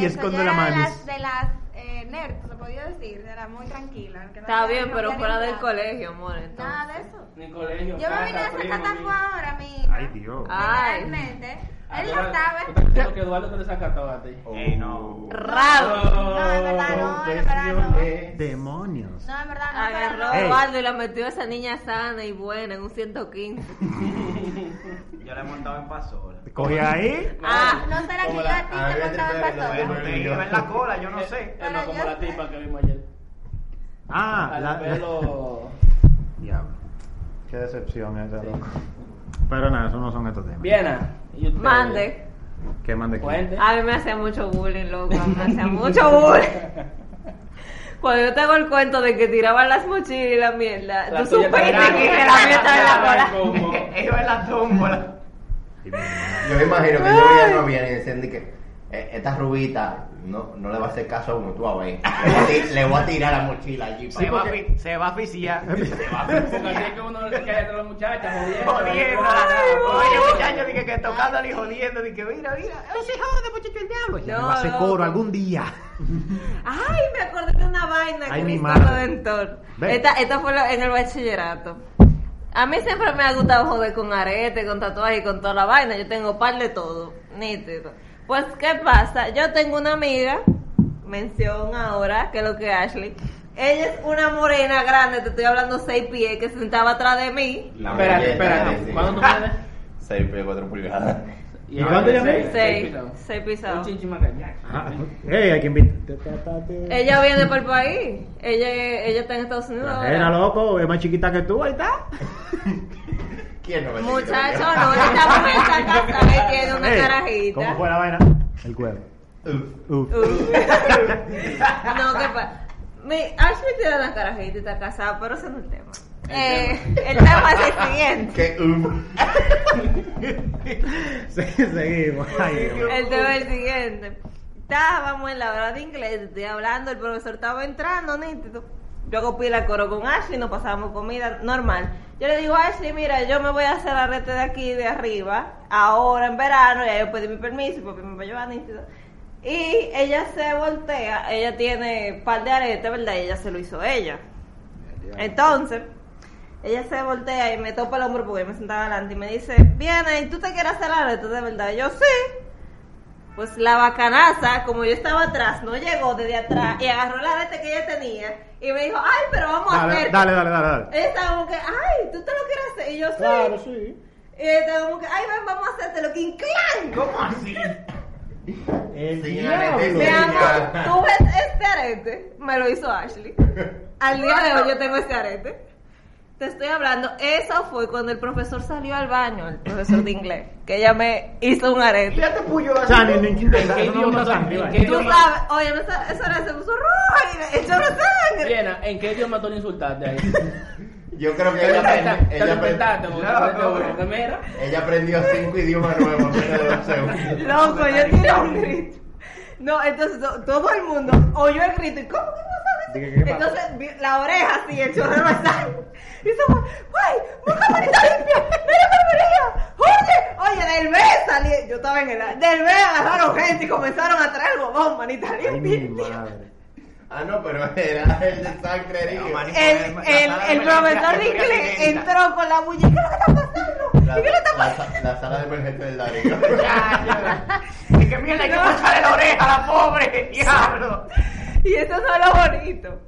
[0.00, 0.76] y esconde Yo la mano.
[1.06, 3.24] de las eh, nerds, podía decir.
[3.26, 4.20] Era muy tranquila.
[4.32, 5.60] que no Está bien, no pero fuera del nada.
[5.60, 6.34] colegio, amor.
[6.34, 6.96] Nada Entonces.
[6.96, 7.26] de eso.
[7.36, 9.94] Ni colegio, Yo me vine a sacar fue ahora, mi hija.
[9.94, 10.46] Ay, Dios.
[10.50, 11.00] Ay.
[11.00, 11.58] Realmente.
[11.90, 12.84] Ah, Él lo sabe.
[12.86, 14.30] diciendo que Eduardo te le saca todo a ti.
[14.54, 15.26] Ey, no.
[15.30, 16.04] Raro.
[16.04, 17.96] No, en verdad no, en verdad no.
[18.36, 19.26] Demonios.
[19.26, 19.78] No, en verdad no.
[19.80, 20.38] Agarró a.
[20.40, 23.62] Eduardo y la metió a esa niña sana y buena en un 115.
[25.24, 26.38] Yo la he montado en pasola.
[26.54, 27.38] Cogí ahí.
[27.42, 29.34] Ah, No será que yo la- a ti te Beatriz montaba
[29.78, 30.16] en pasola.
[30.18, 31.56] iba en la cola, yo no sé.
[31.60, 33.04] Es no como yo la tipa que vimos ayer.
[34.08, 35.68] Ah, la, pelo.
[36.38, 36.70] Diablo.
[37.50, 38.58] Qué decepción esa, loco.
[39.48, 40.60] Pero nada, eso no son estos temas.
[40.60, 41.10] Viena.
[41.36, 41.60] ¿y usted?
[41.60, 42.24] mande.
[42.84, 43.20] ¿Qué mande?
[43.20, 43.56] Cuente.
[43.58, 45.14] A mí me hacía mucho bullying, loco.
[45.36, 46.48] Me hacía mucho bullying.
[48.00, 51.26] Cuando yo tengo el cuento de que tiraban las mochilas y la mierda, La tú
[51.36, 52.20] supiste que la mía
[52.56, 53.30] estaba en la cola.
[53.32, 53.72] Como-
[54.04, 55.14] Iba en la tómbola.
[55.84, 58.57] Yo me imagino que yo veía no viene y decían de que
[58.90, 62.00] esta rubita no, no le va a hacer caso a uno, tú a ver.
[62.02, 64.10] Le voy a ti- Le voy a tirar la mochila allí.
[64.10, 65.62] Se va, a fi- se va a asfixiar.
[65.76, 66.50] Se va a asfixiar.
[66.50, 68.72] Porque así es que uno se cae entre las muchachas jodiendo.
[68.72, 69.22] Jodiendo.
[69.98, 72.02] Oye, muchacho, dije que tocándole y jodiendo.
[72.02, 72.84] Dije, mira, mira.
[73.00, 74.18] Ese jode, muchacho, el diablo.
[74.26, 75.64] Ya No, me va a hacer coro algún día.
[76.64, 78.84] Ay, me acordé de una vaina Ay, que mi Cristo madre.
[79.06, 79.58] Redentor.
[79.78, 79.96] Ve.
[79.96, 81.76] Esta, esta fue lo- en el bachillerato.
[82.54, 85.64] A mí siempre me ha gustado joder con arete, con tatuaje y con toda la
[85.66, 85.96] vaina.
[85.96, 87.92] Yo tengo par de todo, nítido.
[88.28, 89.30] Pues, ¿qué pasa?
[89.30, 90.40] Yo tengo una amiga,
[91.06, 93.14] mención ahora, que es lo que es Ashley.
[93.56, 97.32] Ella es una morena grande, te estoy hablando seis pies, que se sentaba atrás de
[97.32, 97.72] mí.
[97.78, 98.84] La Espérate, espérate.
[98.84, 98.92] sí.
[98.92, 99.50] ¿Cuándo tú tienes?
[100.00, 101.16] 6 pies 4 pulgadas.
[101.70, 102.50] ¿Y cuánto ella mide?
[102.52, 103.10] Seis, pisados.
[103.26, 103.86] seis Un pisados.
[104.38, 104.56] Jack.
[104.70, 104.90] Ah,
[105.32, 106.16] hay que invitar.
[106.90, 108.20] Ella viene para el país.
[108.42, 110.04] Ella, ella está en Estados Unidos.
[110.04, 112.06] Era loco, es más chiquita que tú, ahí está.
[113.68, 117.54] ¿Quién no me Muchacho, no, esta mujer está casada y tiene una carajita.
[117.54, 118.18] ¿Cómo fue la vaina?
[118.64, 119.00] El cuervo.
[119.44, 119.90] Uf.
[119.90, 120.08] Uf.
[121.98, 122.66] No, ¿qué pasa?
[123.36, 125.92] Ashley tiene una carajita y está casada, pero ese no es el tema.
[126.30, 128.32] Eh, el tema es el siguiente.
[128.34, 128.56] Que.
[131.28, 132.26] Sí, seguimos.
[132.38, 132.72] Ay.
[132.90, 134.18] El tema es el siguiente.
[134.62, 138.64] Estábamos en la hora de inglés, estoy hablando, el profesor estaba entrando, nítido.
[139.10, 141.90] Yo pila de coro con Ashley, nos pasábamos comida normal.
[142.20, 144.86] Yo le digo, Ashley, mira, yo me voy a hacer la rete de aquí, de
[144.86, 148.82] arriba, ahora en verano, ya yo pedí mi permiso, porque me va a llevar nítido.
[149.42, 153.14] Y ella se voltea, ella tiene par de aretes, ¿verdad?
[153.14, 154.18] Y ella se lo hizo ella.
[155.16, 155.82] Entonces,
[156.62, 159.54] ella se voltea y me topa el hombro porque me sentaba adelante y me dice,
[159.76, 161.70] viene, ¿y tú te quieres hacer la arete de verdad?
[161.72, 162.47] Y yo, sí.
[163.38, 167.60] Pues la bacanaza, como yo estaba atrás, no llegó desde atrás y agarró la arete
[167.60, 170.10] que ella tenía y me dijo, ay, pero vamos a hacer.
[170.10, 170.66] dale, dale, dale.
[170.66, 170.86] dale.
[170.90, 172.92] Ella estaba como que, ay, ¿tú te lo quieres hacer?
[172.92, 173.16] Y yo, sí.
[173.18, 174.02] Claro, sí.
[174.36, 176.12] Y ella estaba como que, ay, ven, vamos a hacértelo.
[176.12, 176.92] que ¡Clan!
[176.96, 177.56] ¿Cómo así?
[178.96, 179.78] El diablo.
[179.78, 183.36] Mi amor, tú ves este arete, me lo hizo Ashley.
[184.00, 185.67] Al día de hoy yo tengo este arete.
[186.38, 190.46] Te estoy hablando, eso fue cuando el profesor salió al baño, el profesor de inglés,
[190.66, 192.14] que ella me hizo un arete.
[192.14, 194.46] Ya te puyó O sea, ni, ni, ni- ¿En qué no idioma vaya.
[194.70, 195.12] qué Tú idioma?
[195.12, 198.44] sabes, oye, esa, esa se puso roja y me echó la sangre.
[198.46, 200.16] Viena, ¿en qué idioma tú le insultaste ahí?
[201.18, 202.54] Yo creo que ella, aprende- ella,
[203.10, 204.40] No, no, mira.
[204.62, 207.40] ella aprendió cinco idiomas nuevos en menos de dos segundos.
[207.42, 208.98] Loco, yo tiré un grito.
[209.58, 212.22] No, entonces to- todo el mundo oyó el grito y ¿cómo
[212.94, 213.26] que no.
[213.32, 213.60] Entonces
[214.00, 215.84] la oreja así, el chorro de sangre.
[216.28, 216.60] Y eso fue,
[217.06, 217.16] ¡ay!
[217.46, 218.36] ¡Busca manita limpia!
[218.66, 219.72] ¡Mira enfermería!
[219.78, 220.16] ¡Oye!
[220.52, 224.30] Oye, del B salí, yo estaba en el del B agarraron gente y comenzaron a
[224.32, 226.08] traer algodón, manita Ay, mi limpia.
[226.08, 226.48] madre.
[227.10, 229.14] Ah, no, pero era el de sangre.
[229.18, 229.58] No, manito.
[229.58, 232.88] El, el, el profesor de inglés entró con la bulla.
[232.88, 234.06] ¿Qué es lo que está pasando?
[234.06, 234.92] La, ¿Y qué le está la, pasando?
[234.92, 236.38] sa- la sala de emergencia del Darío.
[238.00, 240.30] Y que mierda, hay que cortarle la oreja a la pobre.
[240.34, 241.08] Diablo.
[241.64, 243.00] Y eso es lo bonito.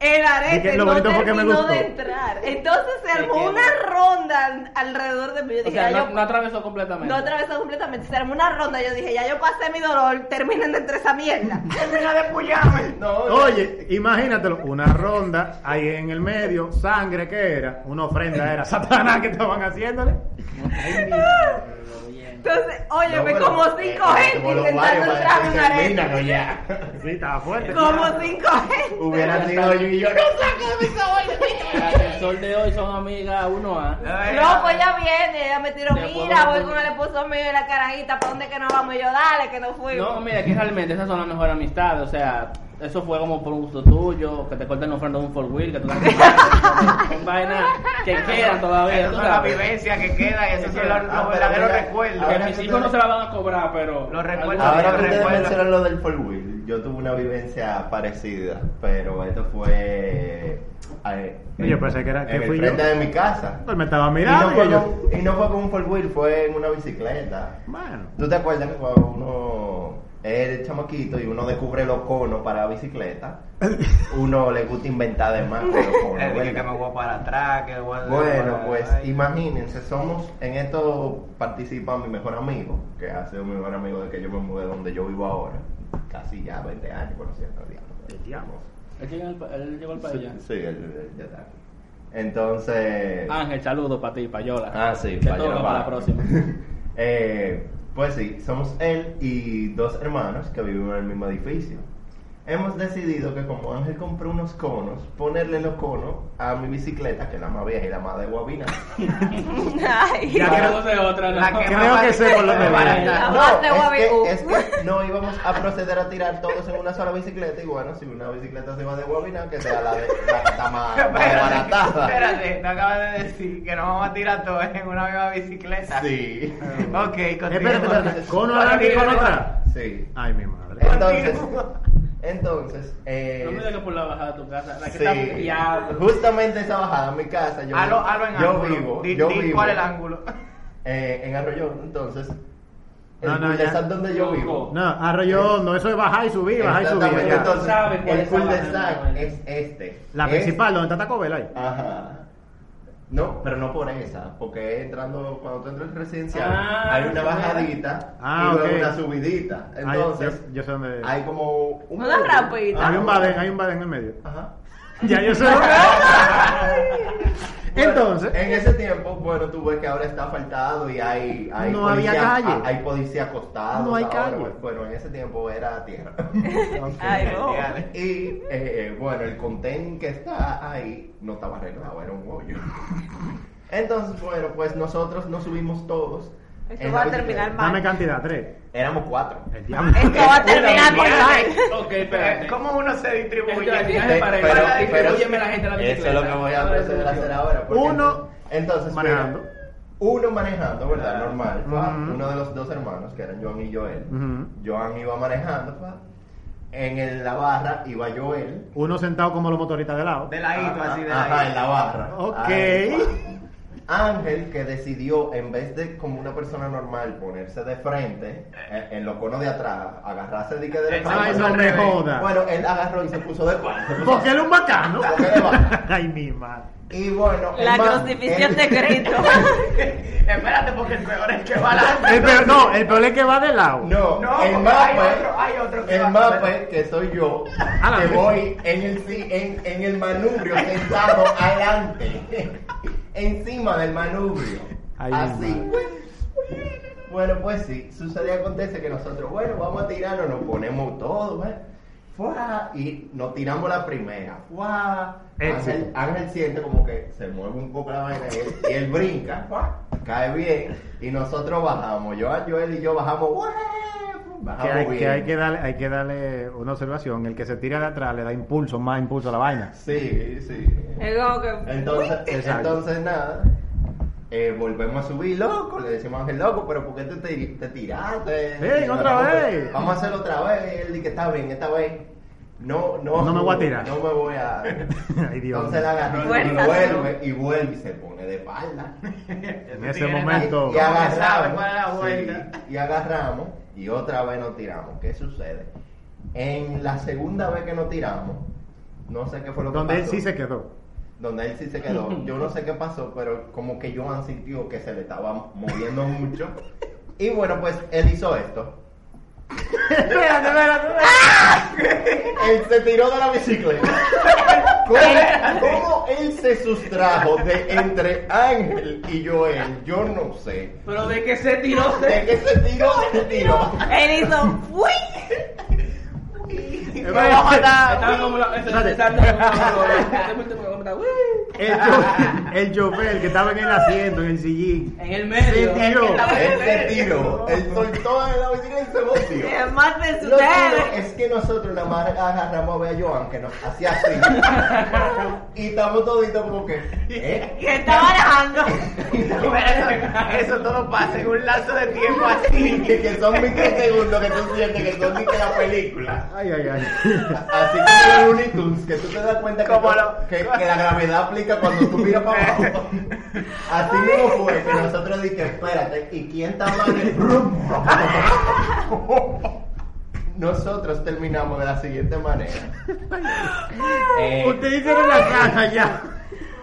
[0.00, 1.66] El arete no terminó gustó.
[1.68, 2.38] de entrar.
[2.42, 5.54] Entonces se armó una ronda al- alrededor de mí.
[5.54, 7.08] Yo O dije, sea, ya no, yo- no atravesó completamente.
[7.08, 8.06] no atravesó completamente.
[8.08, 8.82] Se armó una ronda.
[8.82, 10.26] Yo dije, ya yo pasé mi dolor.
[10.28, 11.60] Terminen de entre esa mierda.
[11.90, 12.94] Termina de puyarme.
[12.98, 18.64] No, Oye, imagínatelo, una ronda ahí en el medio, sangre que era, una ofrenda era
[18.66, 20.12] Satanás que estaban haciéndole.
[22.46, 27.00] Entonces, óyeme, No, como eh, cinco eh, gente como los intentando varios entrarme un arete.
[27.02, 27.72] Sí, estaba fuerte.
[27.72, 28.96] Como cinco gente.
[29.00, 31.32] Hubiera sido yo y yo, no saco de mi caballo.
[32.14, 33.90] El sol de hoy son amigas uno a.
[33.96, 37.66] No, pues ella viene, ella me tiró, mira, voy con el esposo mío y la
[37.66, 38.94] carajita, ¿para dónde que nos vamos?
[38.94, 40.14] Y yo, dale, que no fuimos.
[40.14, 42.02] No, mira, que realmente esas son las mejores amistades.
[42.02, 45.32] O sea, eso fue como por un gusto tuyo, que te corten ofrenda de un
[45.34, 45.88] four wheel, que tú
[47.08, 47.64] Son vainas
[48.04, 49.00] que quedan todavía.
[49.00, 52.24] Esas son las vivencias que quedan y esos son los, Ah, los verdaderos recuerdos.
[52.32, 54.08] Que mis hijos no se la van a cobrar, pero.
[54.10, 54.64] Los recuerdos.
[54.66, 55.40] Ahora que Yo ustedes recuerdo.
[55.40, 60.60] mencionan lo del four wheel, yo tuve una vivencia parecida, pero esto fue
[61.06, 62.88] eh, Yo pensé que era- que en el fui frente yo.
[62.88, 63.60] de mi casa.
[63.64, 65.70] Pues me estaba Y no, mirando fue y yo, con, y no fue con un
[65.70, 67.58] four wheel, fue en una bicicleta.
[67.66, 72.66] bueno, ¿Tú te acuerdas que cuando uno es chamaquito y uno descubre los conos para
[72.66, 73.40] bicicleta,
[74.16, 77.78] uno le gusta inventar de más con los conos, que me voy para atrás, que
[77.80, 78.06] voy a...
[78.06, 79.10] Bueno, pues Ay.
[79.10, 84.08] imagínense, somos, en esto participa mi mejor amigo, que ha sido mi mejor amigo de
[84.10, 85.56] que yo me mudé donde yo vivo ahora,
[86.14, 87.88] casi ya 20 años conociendo al diablo.
[88.08, 88.52] El diablo.
[89.00, 90.34] Él llegó al, pa- él llegó al país Sí, ya.
[90.38, 91.56] sí, él, ya está aquí.
[92.12, 93.28] Entonces...
[93.28, 94.70] Ángel, saludo para ti, Payola.
[94.72, 96.22] Ah, sí, Te Payola toca para la próxima.
[96.96, 101.78] Eh, pues sí, somos él y dos hermanos que vivimos en el mismo edificio.
[102.46, 107.36] Hemos decidido que como Ángel compró unos conos, ponerle los conos a mi bicicleta, que
[107.36, 108.66] es la más vieja y la más de guabina.
[109.88, 111.40] Ay, Ya dos de otra, ¿no?
[111.40, 113.04] La que Creo más que sé por viene.
[113.06, 116.92] La No, es que, es que no íbamos a proceder a tirar todos en una
[116.92, 120.06] sola bicicleta y bueno, si una bicicleta se va de guabina, que sea la de
[120.26, 122.06] la, la más más baratada.
[122.08, 126.02] Espérate, no acabas de decir que nos vamos a tirar todos en una misma bicicleta.
[126.02, 126.54] Sí.
[126.92, 127.82] Ok, Espérate, continuemos.
[127.84, 129.40] espérate, ¿cono adelante y cono atrás?
[129.72, 130.08] Sí.
[130.14, 130.86] Ay, mi madre.
[130.92, 131.38] Entonces,
[132.26, 134.78] entonces, eh, No me digas que por la bajada de tu casa.
[134.80, 135.04] La que Sí.
[135.04, 135.98] está diablo.
[136.00, 138.74] Justamente esa bajada mi casa, yo, Halo, halo en yo ángulo.
[138.76, 140.20] vivo, Di- yo di vivo cuál es el ángulo.
[140.84, 142.28] eh, en Arroyo, entonces,
[143.22, 143.82] el No, no, cul-de-sac ya.
[143.82, 144.70] donde yo vivo.
[144.74, 147.02] No, arroyo hondo, eso es bajar y subir, bajar y subir.
[147.32, 147.74] Entonces,
[148.06, 150.00] el es la cul-de-sac bajada, es este.
[150.14, 151.48] La Es- principal, donde está Taco Bell ahí.
[151.54, 152.10] Ajá.
[153.14, 157.22] No, pero no por esa, porque entrando, cuando tú entras al residencial, Ah, hay una
[157.22, 158.78] bajadita Ah, y luego ok.
[158.80, 159.66] una subidita.
[159.76, 161.00] Ay, Entonces, yo, yo sé dónde.
[161.04, 162.88] hay como un Una rampita.
[162.88, 164.14] hay un badén, hay un badén en el medio.
[164.24, 164.48] Ajá.
[165.02, 165.44] Ya yo sé.
[167.76, 171.88] Entonces, En ese tiempo, bueno, tú ves que ahora está faltado y hay, hay No
[171.88, 172.52] había calle.
[172.52, 173.86] a- Hay policía acostados.
[173.86, 174.46] No hay ahora, calle.
[174.62, 176.12] Bueno, en ese tiempo era tierra.
[177.00, 177.52] Ay, no.
[177.92, 182.56] y eh, bueno, el conten que está ahí no estaba arreglado, era un hoyo.
[183.70, 186.30] Entonces, bueno, pues nosotros nos subimos todos.
[186.70, 187.62] Esto va a terminar bicicleta.
[187.62, 188.46] dame cantidad, tres.
[188.72, 189.38] Éramos cuatro.
[189.54, 189.90] El diablo.
[189.96, 191.80] Esto va a terminar por mal.
[191.84, 192.46] Ok, espérate.
[192.48, 193.54] ¿Cómo uno se distribuye?
[193.70, 197.06] Pero- para- pero- distribúyeme la gente la Eso es lo que voy a Ahora proceder
[197.06, 197.66] a hacer ahora.
[197.70, 199.42] Uno entonces, manejando.
[200.00, 201.18] uno manejando, ¿verdad?
[201.18, 201.64] Normal.
[202.14, 204.04] Uno de los dos hermanos, que eran Joan y Joel.
[204.64, 205.96] Joan iba manejando, pa.
[206.72, 208.64] En el- la barra iba Joel.
[208.74, 210.26] Uno sentado como los motoristas de lado.
[210.28, 211.48] De ladito, Ajá, así de Ajá, ladito.
[211.50, 212.08] en la barra.
[212.18, 212.48] Ok.
[213.94, 219.04] Ángel que decidió, en vez de como una persona normal ponerse de frente, eh, en
[219.04, 221.48] los conos de atrás, agarrarse de que de la Ay, espalda.
[221.48, 222.20] no me joda.
[222.20, 223.86] Bueno, él agarró y se puso de espalda.
[224.04, 225.00] Porque él es un bacano.
[225.00, 225.78] Porque bacano.
[225.88, 226.64] Ay, mi madre.
[226.90, 229.10] Y bueno, La ma- crucifixión el- de Cristo.
[230.26, 232.14] Espérate, porque el peor es que va adelante.
[232.16, 233.78] El peor, no, el peor es que va de lado.
[233.84, 237.10] No, No, el porque hay mapa, otro- hay otro que el va- mapa que soy
[237.14, 237.44] yo,
[237.82, 242.22] Ah, la que voy en el, en el manubrio sentado adelante,
[243.14, 244.60] encima del manubrio,
[244.98, 245.70] Ay, así.
[247.10, 251.46] Bueno, pues sí, sucede y acontece que nosotros, bueno, vamos a tirarnos, nos ponemos todos,
[251.46, 251.54] ¿eh?
[252.16, 252.70] ¡Fua!
[252.74, 254.38] y nos tiramos la primera.
[254.48, 255.16] ¡Fua!
[255.38, 255.70] Éxito.
[255.70, 258.90] Ángel, Ángel siente como que se mueve un poco la vaina y él, y él
[258.90, 259.78] brinca, ¡fua!
[260.04, 262.16] cae bien y nosotros bajamos.
[262.16, 263.52] Yo, Joel y yo bajamos, ¡fua!
[264.62, 267.26] Que hay, que hay que darle, hay que darle una observación.
[267.26, 269.72] El que se tira de atrás le da impulso, más impulso a la vaina.
[269.74, 270.66] Sí, sí.
[271.00, 273.42] Entonces, entonces nada.
[274.30, 275.80] eh, volvemos a subir, loco.
[275.80, 278.58] Le decimos a Ángel, loco, pero ¿por qué te, te, te tiraste?
[278.60, 279.72] Ven, otra vez.
[279.72, 280.80] Vamos a hacerlo otra vez.
[280.86, 281.92] Él dice que está bien, esta vez.
[282.60, 283.88] No, no, No me voy a tirar.
[283.88, 284.62] No me voy a.
[285.30, 285.58] Ay, Dios.
[285.58, 288.94] Entonces la agarró y vuelve, y vuelve y se pone de espalda.
[289.28, 290.70] En ese momento.
[290.72, 292.04] Y, y agarramos.
[292.06, 292.26] sí,
[292.70, 294.98] y agarramos y otra vez nos tiramos.
[295.00, 295.66] ¿Qué sucede?
[296.34, 298.36] En la segunda vez que nos tiramos,
[299.08, 300.70] no sé qué fue lo que Donde él pasó sí se quedó.
[301.20, 302.10] donde él sí se quedó.
[302.24, 306.04] Yo no sé qué pasó, pero como que Joan sintió que se le estaba moviendo
[306.04, 306.48] mucho.
[307.18, 308.74] Y bueno, pues él hizo esto.
[309.90, 310.88] Espérate, espérate,
[312.50, 313.88] Él se tiró de la bicicleta.
[314.86, 315.00] ¿Cómo,
[315.60, 319.82] cómo él se sustrajo de entre Ángel y Joel?
[319.86, 320.70] Yo no sé.
[320.84, 323.72] Pero de que se tiró De que se tiró, se tiró.
[323.90, 324.60] Él hizo.
[324.70, 324.90] ¡Uy!
[328.20, 328.56] Como la.
[331.56, 334.96] El, cho- el chofer que estaba en el asiento, en el sillín.
[335.00, 335.74] En el medio.
[335.74, 336.06] Se tiró.
[336.36, 337.46] Él se tiró.
[337.48, 339.48] Él soltó de la bicicleta y se volvió.
[339.48, 341.06] Es más de Lo duro ustedes.
[341.06, 344.10] es que nosotros nada más agarramos a ver a Joan que nos hacía así.
[345.62, 346.74] y estamos toditos como que.
[347.08, 347.56] ¿eh?
[347.60, 348.64] Que está manejando.
[350.40, 352.80] Eso todo pasa en un lapso de tiempo así.
[352.86, 356.28] que, que son microsegundos que tú sientes que son ni que la película.
[356.34, 356.86] Ay, ay, ay.
[357.52, 360.76] Así como los Looney Tunes, que tú te das cuenta que, lo- que, que la
[360.76, 362.90] gravedad aplica cuando tú miras para abajo.
[363.72, 367.52] Así mismo fue que nosotros dijimos, espérate, ¿y quién está manejando?
[370.36, 372.50] Nosotros terminamos de la siguiente manera.
[374.18, 376.02] Eh, Ustedes hicieron la caja ya.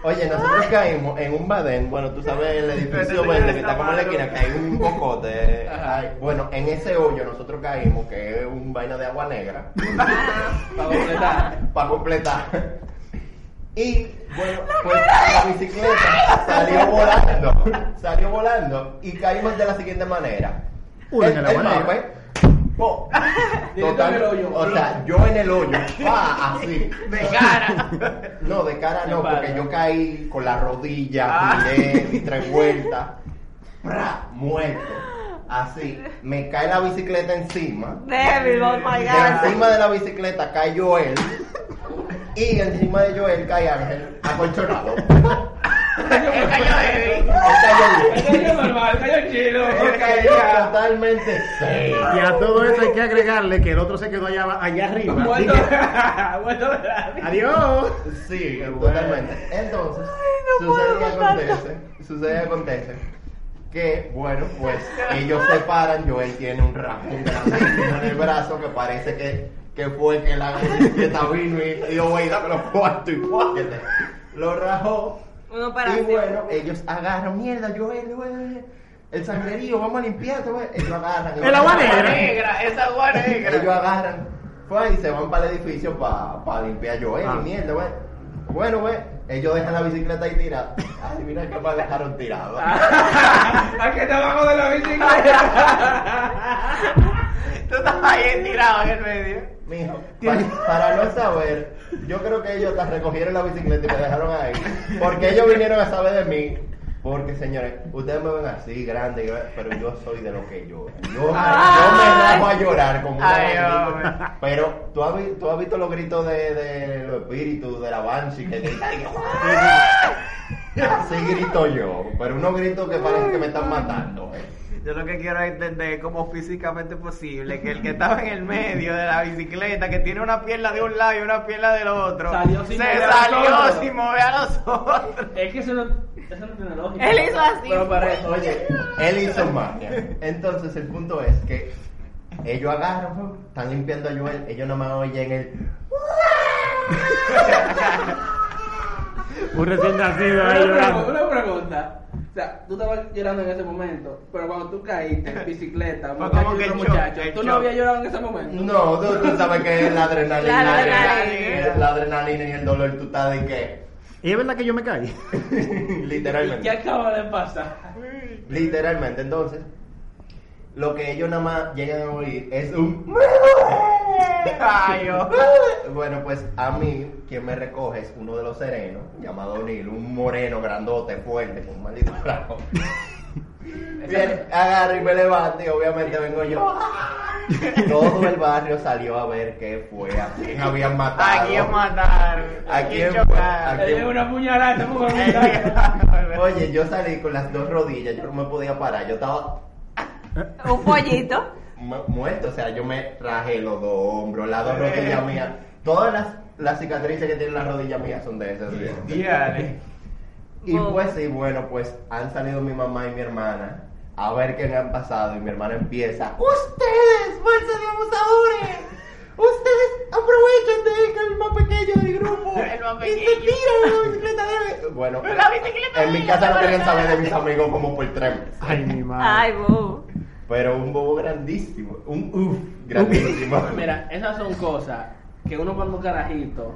[0.04, 3.90] Oye, nosotros caímos en un badén, bueno, tú sabes el edificio verde que está como
[3.90, 5.68] en la esquina, que hay un cocote.
[5.68, 9.66] Ay, bueno, en ese hoyo nosotros caímos, que es un vaina de agua negra,
[10.76, 11.58] Para completar.
[11.72, 12.42] para completar.
[13.76, 17.64] Y bueno, pues la bicicleta salió volando,
[17.96, 20.64] salió volando y caímos de la siguiente manera.
[21.12, 21.78] En el agua negra.
[21.80, 21.94] mapa,
[22.82, 23.08] po,
[23.76, 24.50] Directo en el hoyo.
[24.54, 26.90] o sea, yo en el hoyo, pa, así.
[27.10, 27.88] De cara.
[28.42, 31.64] No, de cara no, porque yo caí con la rodilla, Ah.
[31.64, 33.06] giré, di tres vueltas,
[33.82, 34.22] ¡pra!
[34.32, 34.92] muerto.
[35.48, 37.98] Así, me cae la bicicleta encima.
[38.06, 39.44] Devil, oh my De god.
[39.44, 41.14] encima de la bicicleta cae Joel.
[42.34, 44.94] Y encima de Joel cae Ángel, acolchonado.
[50.72, 51.42] Totalmente.
[52.14, 55.14] Y a todo esto hay que agregarle que el otro se quedó allá, allá arriba.
[55.14, 55.54] Muerto.
[56.42, 56.70] Muerto
[57.22, 57.92] Adiós.
[58.28, 59.36] Sí, totalmente.
[59.50, 60.08] Entonces,
[60.58, 61.76] sucede y acontece,
[62.06, 62.96] sucede y acontece
[63.72, 64.78] que, bueno, pues
[65.14, 69.88] ellos se paran, Joel tiene un rajón grandísimo en el brazo que parece que, que
[69.90, 71.58] fue que la bicicleta vino
[71.90, 73.22] y güey, dame los cuartos y.
[74.36, 75.22] Lo rajó
[75.52, 76.06] Una y operación.
[76.10, 78.64] bueno, ellos agarran, mierda, Joel, Joel,
[79.10, 80.66] el sangrerío, vamos a limpiarte, güey.
[80.74, 81.44] Ellos agarran.
[81.44, 82.62] El agua negra.
[82.62, 83.76] esa agua Ellos negra.
[83.76, 84.28] agarran
[84.68, 87.36] fue, y se van para el edificio para limpiar Joel Ah.
[87.40, 87.86] y mierda, güey.
[88.48, 88.96] Bueno, güey,
[89.28, 90.74] ellos dejan la bicicleta ahí tirada.
[91.02, 92.58] Adivina qué más dejaron tirado.
[93.94, 96.70] Que está abajo de la bicicleta.
[97.68, 99.42] Tú estás ahí tirado en el medio.
[99.72, 101.72] Mijo, pa- para no saber,
[102.06, 104.52] yo creo que ellos hasta recogieron la bicicleta y me dejaron ahí.
[105.00, 106.58] Porque ellos vinieron a saber de mí.
[107.02, 110.86] Porque, señores, ustedes me ven así, grande, pero yo soy de lo que yo.
[111.14, 111.34] Yo, yo me
[112.22, 114.10] rajo a llorar como una Ay, hombre.
[114.40, 118.00] Pero, ¿tú has, vi- tú has visto los gritos de, de los espíritus, de la
[118.00, 118.90] Banshee, que gritan.
[120.90, 124.30] Así grito yo, pero unos gritos que parece que me están matando.
[124.34, 124.42] eh.
[124.84, 128.42] Yo lo que quiero es entender cómo físicamente posible que el que estaba en el
[128.42, 131.86] medio de la bicicleta, que tiene una pierna de un lado y una pierna del
[131.86, 135.26] otro, Salió sin se mover a salió sin mover a nosotros.
[135.36, 135.82] Es que eso no.
[135.82, 137.10] Eso no tiene lógica.
[137.10, 137.68] Él hizo así.
[137.68, 138.66] Pero para eso, Oye,
[138.98, 140.08] él hizo magia.
[140.20, 141.72] Entonces el punto es que
[142.44, 145.52] ellos agarran, están limpiando a Joel, ellos no me oyen el.
[149.54, 152.01] Un recién nacido ahí Una una pregunta.
[152.32, 156.54] O sea, tú estabas llorando en ese momento, pero cuando tú caíste en bicicleta, muchacho
[156.54, 158.64] y que muchacho, shock, ¿tú no habías llorado en ese momento?
[158.64, 160.64] No, tú, tú sabes que la adrenalina.
[160.64, 161.76] La adrenalina.
[161.76, 163.82] La adrenalina y el dolor, tú estás de que.
[164.22, 165.14] Y es verdad que yo me caí.
[165.50, 166.62] ¿Y Literalmente.
[166.62, 167.76] qué acaba de pasar?
[168.48, 169.60] Literalmente, entonces,
[170.74, 173.14] lo que ellos nada más llegan a oír es un...
[174.60, 175.28] Ay, oh.
[175.92, 180.14] Bueno, pues a mí, quien me recoge es uno de los serenos, llamado Nil, un
[180.14, 182.56] moreno grandote, fuerte, con un maldito brazo.
[184.08, 186.78] Viene, agarra y me levanta y obviamente vengo yo.
[187.88, 191.42] Todo el barrio salió a ver qué fue, a quién habían matado.
[191.42, 192.44] ¿A quién mataron?
[192.68, 194.02] ¿A quién chocaron?
[194.02, 198.32] ¿A una puñalada, te pongo a Oye, yo salí con las dos rodillas, yo no
[198.32, 199.60] me podía parar, yo estaba
[200.64, 201.61] Un pollito.
[201.82, 205.48] Mu- muerto, o sea, yo me rajé los dos hombros, las dos rodillas mías.
[205.84, 206.26] Todas las,
[206.58, 208.70] las cicatrices que tienen las rodillas mías son de esas.
[209.06, 209.76] Dígale.
[210.64, 210.92] Y Oh.
[210.92, 213.82] pues sí, bueno, pues han salido mi mamá y mi hermana
[214.16, 218.78] a ver qué me han pasado y mi hermana empieza, ustedes, bolsa de abusadores,
[219.36, 224.08] ustedes aprovechan de que el más pequeño del grupo El más y se tiran la
[224.10, 224.92] bicicleta de él".
[224.94, 228.36] Bueno, La bicicleta en mi casa no querían saber de mis amigos como por tres
[228.38, 228.54] meses.
[228.60, 229.24] Ay, mi madre.
[229.28, 230.04] Ay, bu.
[230.48, 233.60] Pero un bobo grandísimo, un uff grandísimo.
[233.76, 235.06] Mira, esas son cosas
[235.48, 236.74] que uno cuando carajito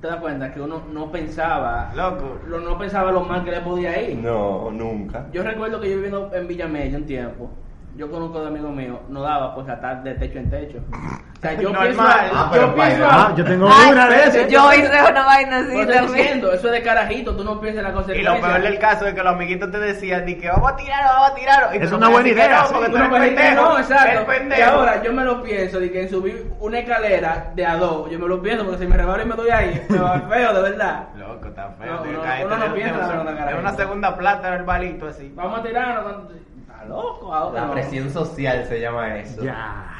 [0.00, 2.38] te das cuenta que uno no pensaba, Loco.
[2.46, 4.18] lo- no pensaba lo mal que le podía ir.
[4.18, 5.26] No, nunca.
[5.32, 7.50] Yo recuerdo que yo viviendo en Villamella un tiempo,
[7.96, 10.78] yo conozco de amigos míos, no daba pues estar de techo en techo.
[10.88, 11.88] O sea, yo Normal.
[11.88, 12.02] pienso,
[12.34, 14.48] Ah, pero yo pienso, Ah, yo tengo Ay, una de esas.
[14.48, 16.06] Yo hice una vaina así también.
[16.06, 18.34] diciendo, eso es de carajito, tú no piensas en la Y consecuencia.
[18.34, 21.04] lo peor del caso es que los amiguitos te decían di que vamos a tirar,
[21.04, 21.70] vamos a tirar.
[21.74, 22.72] Y Es una no buena idea, sí.
[22.72, 23.54] No, porque tú no pendejo.
[23.62, 24.32] no, exacto.
[24.56, 28.10] Y ahora yo me lo pienso, de que en subir una escalera de a dos,
[28.10, 30.54] yo me lo pienso porque si me rebalo y me doy ahí, me va feo,
[30.54, 31.08] de verdad.
[31.16, 31.92] Loco, está feo.
[31.94, 33.60] No, tío, uno- uno no piensa la segunda de carajita.
[33.60, 35.30] una segunda plata en el balito así.
[35.36, 36.22] Vamos a tirarnos.
[36.84, 37.60] Está loco, ahora.
[37.62, 37.72] La no.
[37.72, 39.42] presión social se llama eso.
[39.42, 39.90] Ya.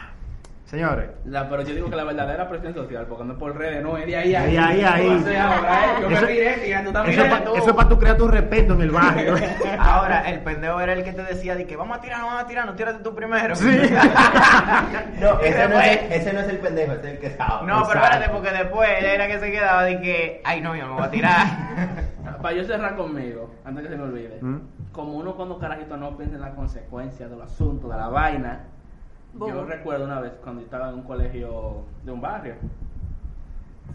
[0.66, 3.80] Señores, La- pero yo digo que la verdadera presión social, porque no es por redes,
[3.82, 5.06] no, es de ahí a De ahí a ahí.
[5.06, 5.88] ¿Cómo haces ahora, eh?
[6.00, 7.14] Yo Eso- me tiré, tía, tú también.
[7.20, 7.52] eso es tú.
[7.52, 9.34] pa- eso es para tú crear tu respeto en el barrio.
[9.78, 12.46] Ahora, el pendejo era el que te decía di que vamos a tirar, vamos a
[12.46, 13.54] tirar, no tírate tú primero.
[13.54, 13.68] Sí.
[15.20, 17.66] No, ese no, es, ese no es el pendejo, ese es el que sabe.
[17.66, 20.86] No, pero espérate, porque después él era que se quedaba de que, ay no, yo
[20.88, 21.46] me voy a tirar.
[22.42, 24.38] Para yo cerrar conmigo, antes que se me olvide.
[24.40, 24.60] Mm.
[24.94, 28.64] Como uno cuando carajito no piensa en las consecuencias del asunto, de la vaina.
[29.34, 32.54] Yo recuerdo una vez cuando yo estaba en un colegio de un barrio.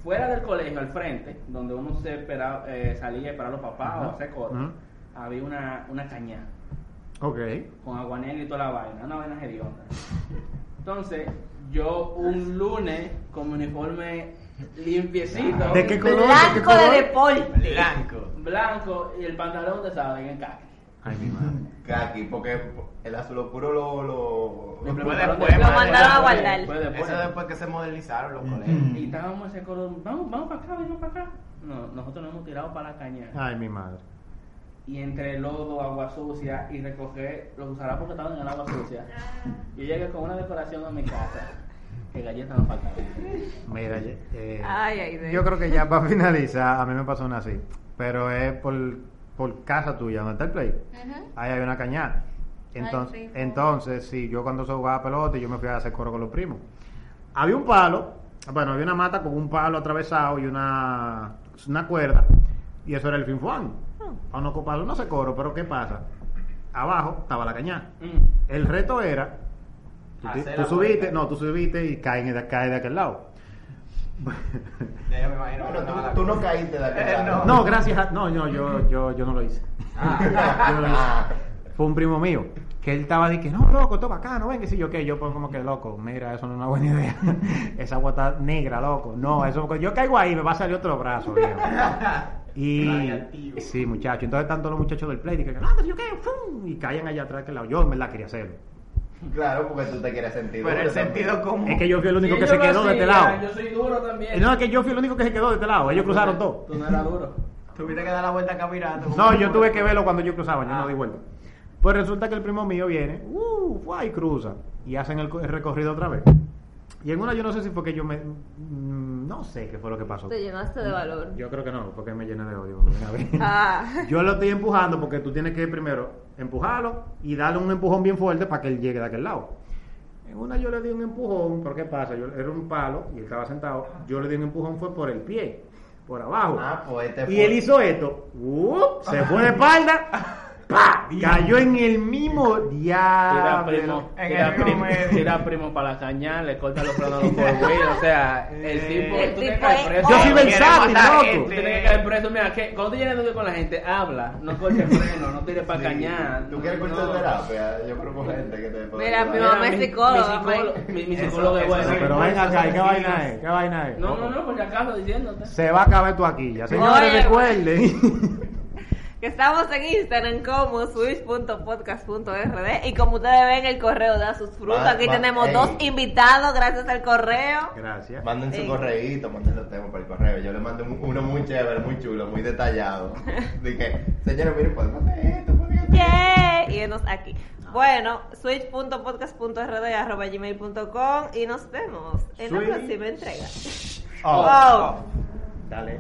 [0.03, 3.61] Fuera del colegio, al frente, donde uno se esperaba, eh, salía a esperar a los
[3.61, 4.69] papás o a hacer cosas,
[5.15, 6.45] había una, una cañada
[7.21, 7.37] ok.
[7.83, 9.83] con agua negra y toda la vaina, una vaina hedionda.
[10.79, 11.27] Entonces,
[11.71, 14.33] yo un lunes con mi uniforme
[14.77, 16.19] limpiecito, ¿De qué color?
[16.19, 16.93] ¿De qué Blanco de color?
[16.93, 17.69] deporte.
[17.71, 18.27] Blanco.
[18.43, 20.68] blanco y el pantalón de saben en khaki.
[21.03, 21.55] Ay, mi madre.
[21.87, 22.61] Kaki, porque
[23.03, 24.03] el azul oscuro lo.
[24.03, 24.79] lo...
[24.83, 26.57] Me Después, después, mandaron a guardar.
[26.59, 27.09] después, después.
[27.09, 28.97] Eso después que se modernizaron los colegios.
[28.97, 31.31] Y estábamos ese coro, vamos, vamos para acá, vamos para acá.
[31.63, 33.31] No, nosotros nos hemos tirado para la cañada.
[33.35, 33.97] Ay, mi madre.
[34.87, 39.05] Y entre lodo, agua sucia y recoger los usarapos que estaban en el agua sucia.
[39.77, 41.51] Yo llegué con una decoración a mi casa.
[42.13, 42.95] Que galletas no faltaban.
[43.71, 43.97] Mira,
[44.33, 47.37] eh, Ay, ay, de- yo creo que ya para finalizar, a mí me pasó una
[47.37, 47.59] así.
[47.97, 48.73] Pero es por,
[49.39, 50.83] por casa tuya, donde está el play.
[51.37, 52.25] Ahí hay una cañada.
[52.73, 53.31] Entonces, Ay, sí.
[53.35, 56.29] entonces, sí, yo cuando se jugaba pelota, yo me fui a hacer coro con los
[56.29, 56.57] primos.
[57.33, 58.15] Había un palo,
[58.51, 61.35] bueno, había una mata con un palo atravesado y una,
[61.69, 62.25] una cuerda.
[62.85, 63.71] Y eso era el finfuán.
[64.33, 66.01] A uno copado no se coro, pero ¿qué pasa?
[66.73, 67.91] Abajo estaba la cañada.
[68.01, 68.51] Mm.
[68.51, 69.37] El reto era,
[70.21, 70.27] tú,
[70.65, 71.11] subiste, vuelta.
[71.11, 73.28] no, tú subiste y caes de, caes de aquel lado.
[75.09, 76.47] Ya yo me imagino Bueno, que no la tú, tú no cosa.
[76.51, 77.45] caíste de aquel Eh, lado.
[77.45, 78.11] No, gracias a...
[78.11, 79.61] No, no, yo, yo, yo no lo hice.
[79.99, 81.35] Yo no lo hice.
[81.75, 82.45] Fue un primo mío
[82.81, 85.19] que él estaba de que no, loco, esto bacano, ven que si yo qué, yo
[85.19, 87.15] pues como que loco, mira, eso no es una buena idea.
[87.77, 89.15] Esa agua está negra, loco.
[89.17, 91.59] No, eso yo caigo ahí me va a salir otro brazo, viejo.
[92.55, 95.89] Y sí, muchachos, entonces están todos los muchachos del play y que no, que si
[95.89, 96.65] yo qué, ¡fum!
[96.67, 97.67] y caen allá atrás de aquel lado.
[97.67, 98.53] Yo en verdad quería hacerlo.
[99.33, 100.63] Claro, porque tú te quieres sentir.
[100.63, 101.05] Pero el también.
[101.07, 101.69] sentido común.
[101.71, 103.41] Es que yo fui el único que se quedó de este lado.
[103.41, 104.39] Yo soy duro también.
[104.41, 105.91] No, es que yo fui el único que se quedó de este lado.
[105.91, 106.65] Ellos cruzaron todo.
[106.67, 107.35] Tú no eras duro.
[107.75, 109.09] Tuviste que dar la vuelta caminando.
[109.15, 110.79] No, yo tuve que verlo cuando yo cruzaba, yo Ah.
[110.81, 111.17] no di vuelta.
[111.81, 114.53] Pues resulta que el primo mío viene, uh, fue y cruza.
[114.85, 116.23] Y hacen el, co- el recorrido otra vez.
[117.05, 118.17] Y en una yo no sé si fue que yo me...
[118.17, 120.27] mm, No sé qué fue lo que pasó.
[120.27, 121.33] Te llenaste de valor.
[121.37, 122.79] Yo creo que no, porque me llené de odio.
[123.39, 123.85] Ah.
[124.09, 126.09] Yo lo estoy empujando porque tú tienes que primero
[126.39, 129.49] empujarlo y darle un empujón bien fuerte para que él llegue de aquel lado.
[130.29, 132.15] En una yo le di un empujón, pero ¿qué pasa?
[132.15, 133.87] Yo, era un palo y él estaba sentado.
[134.07, 135.63] Yo le di un empujón fue por el pie,
[136.07, 136.57] por abajo.
[136.59, 138.27] Ah, pues este y fue- él hizo esto.
[138.39, 139.03] ¡up!
[139.03, 140.38] se fue de espalda.
[140.69, 141.07] ¡Pa!
[141.19, 143.65] Cayó en el mismo diablo.
[143.65, 147.25] primo, tira el mismo primo, tira primo para la caña, le corta los frenos a
[147.25, 150.09] los four-wheel, o sea, el tipo, El tú tienes tipo que es- caer preso.
[150.09, 151.43] Yo soy versátil, loco.
[151.43, 153.83] Tú tienes que caer preso, mira, que cuando tú llenas de odio con la gente,
[153.83, 156.43] habla, no corte freno, no tires para cañar.
[156.51, 157.11] ¿Tú quieres cursar no.
[157.13, 157.77] terapia?
[157.87, 160.43] Yo propongo gente que te pueda Mira, mi mamá es psicóloga,
[160.87, 161.89] Mi psicólogo, es bueno.
[161.99, 163.39] Pero venga acá, ¿qué vaina es?
[163.39, 163.97] ¿Qué vaina es?
[163.97, 165.45] No, no, no, por si acaso diciéndote.
[165.47, 166.67] Se va a acabar tu aquí ya.
[166.67, 168.38] Señores, recuerden.
[169.19, 174.77] Que estamos en Instagram como switch.podcast.rd y como ustedes ven el correo da sus frutos.
[174.77, 175.53] Va- Aquí va- tenemos ey.
[175.53, 177.69] dos invitados gracias al correo.
[177.75, 178.23] Gracias.
[178.23, 178.67] Manden su Sí.
[178.67, 180.37] correíto, manden los temas por el correo.
[180.39, 183.13] Yo le mandé un- uno muy chévere, muy chulo, muy detallado.
[183.61, 186.75] Dije, señores, miren, podemos hacer esto, podemos hacer ¡Yay!
[186.75, 187.35] Y enos aquí.
[187.73, 193.45] Bueno, switch.podcast.rd arroba gmail.com y nos vemos en la próxima entrega.
[194.23, 194.45] Oh, Oh.
[194.47, 195.03] oh.
[195.69, 195.99] Dale.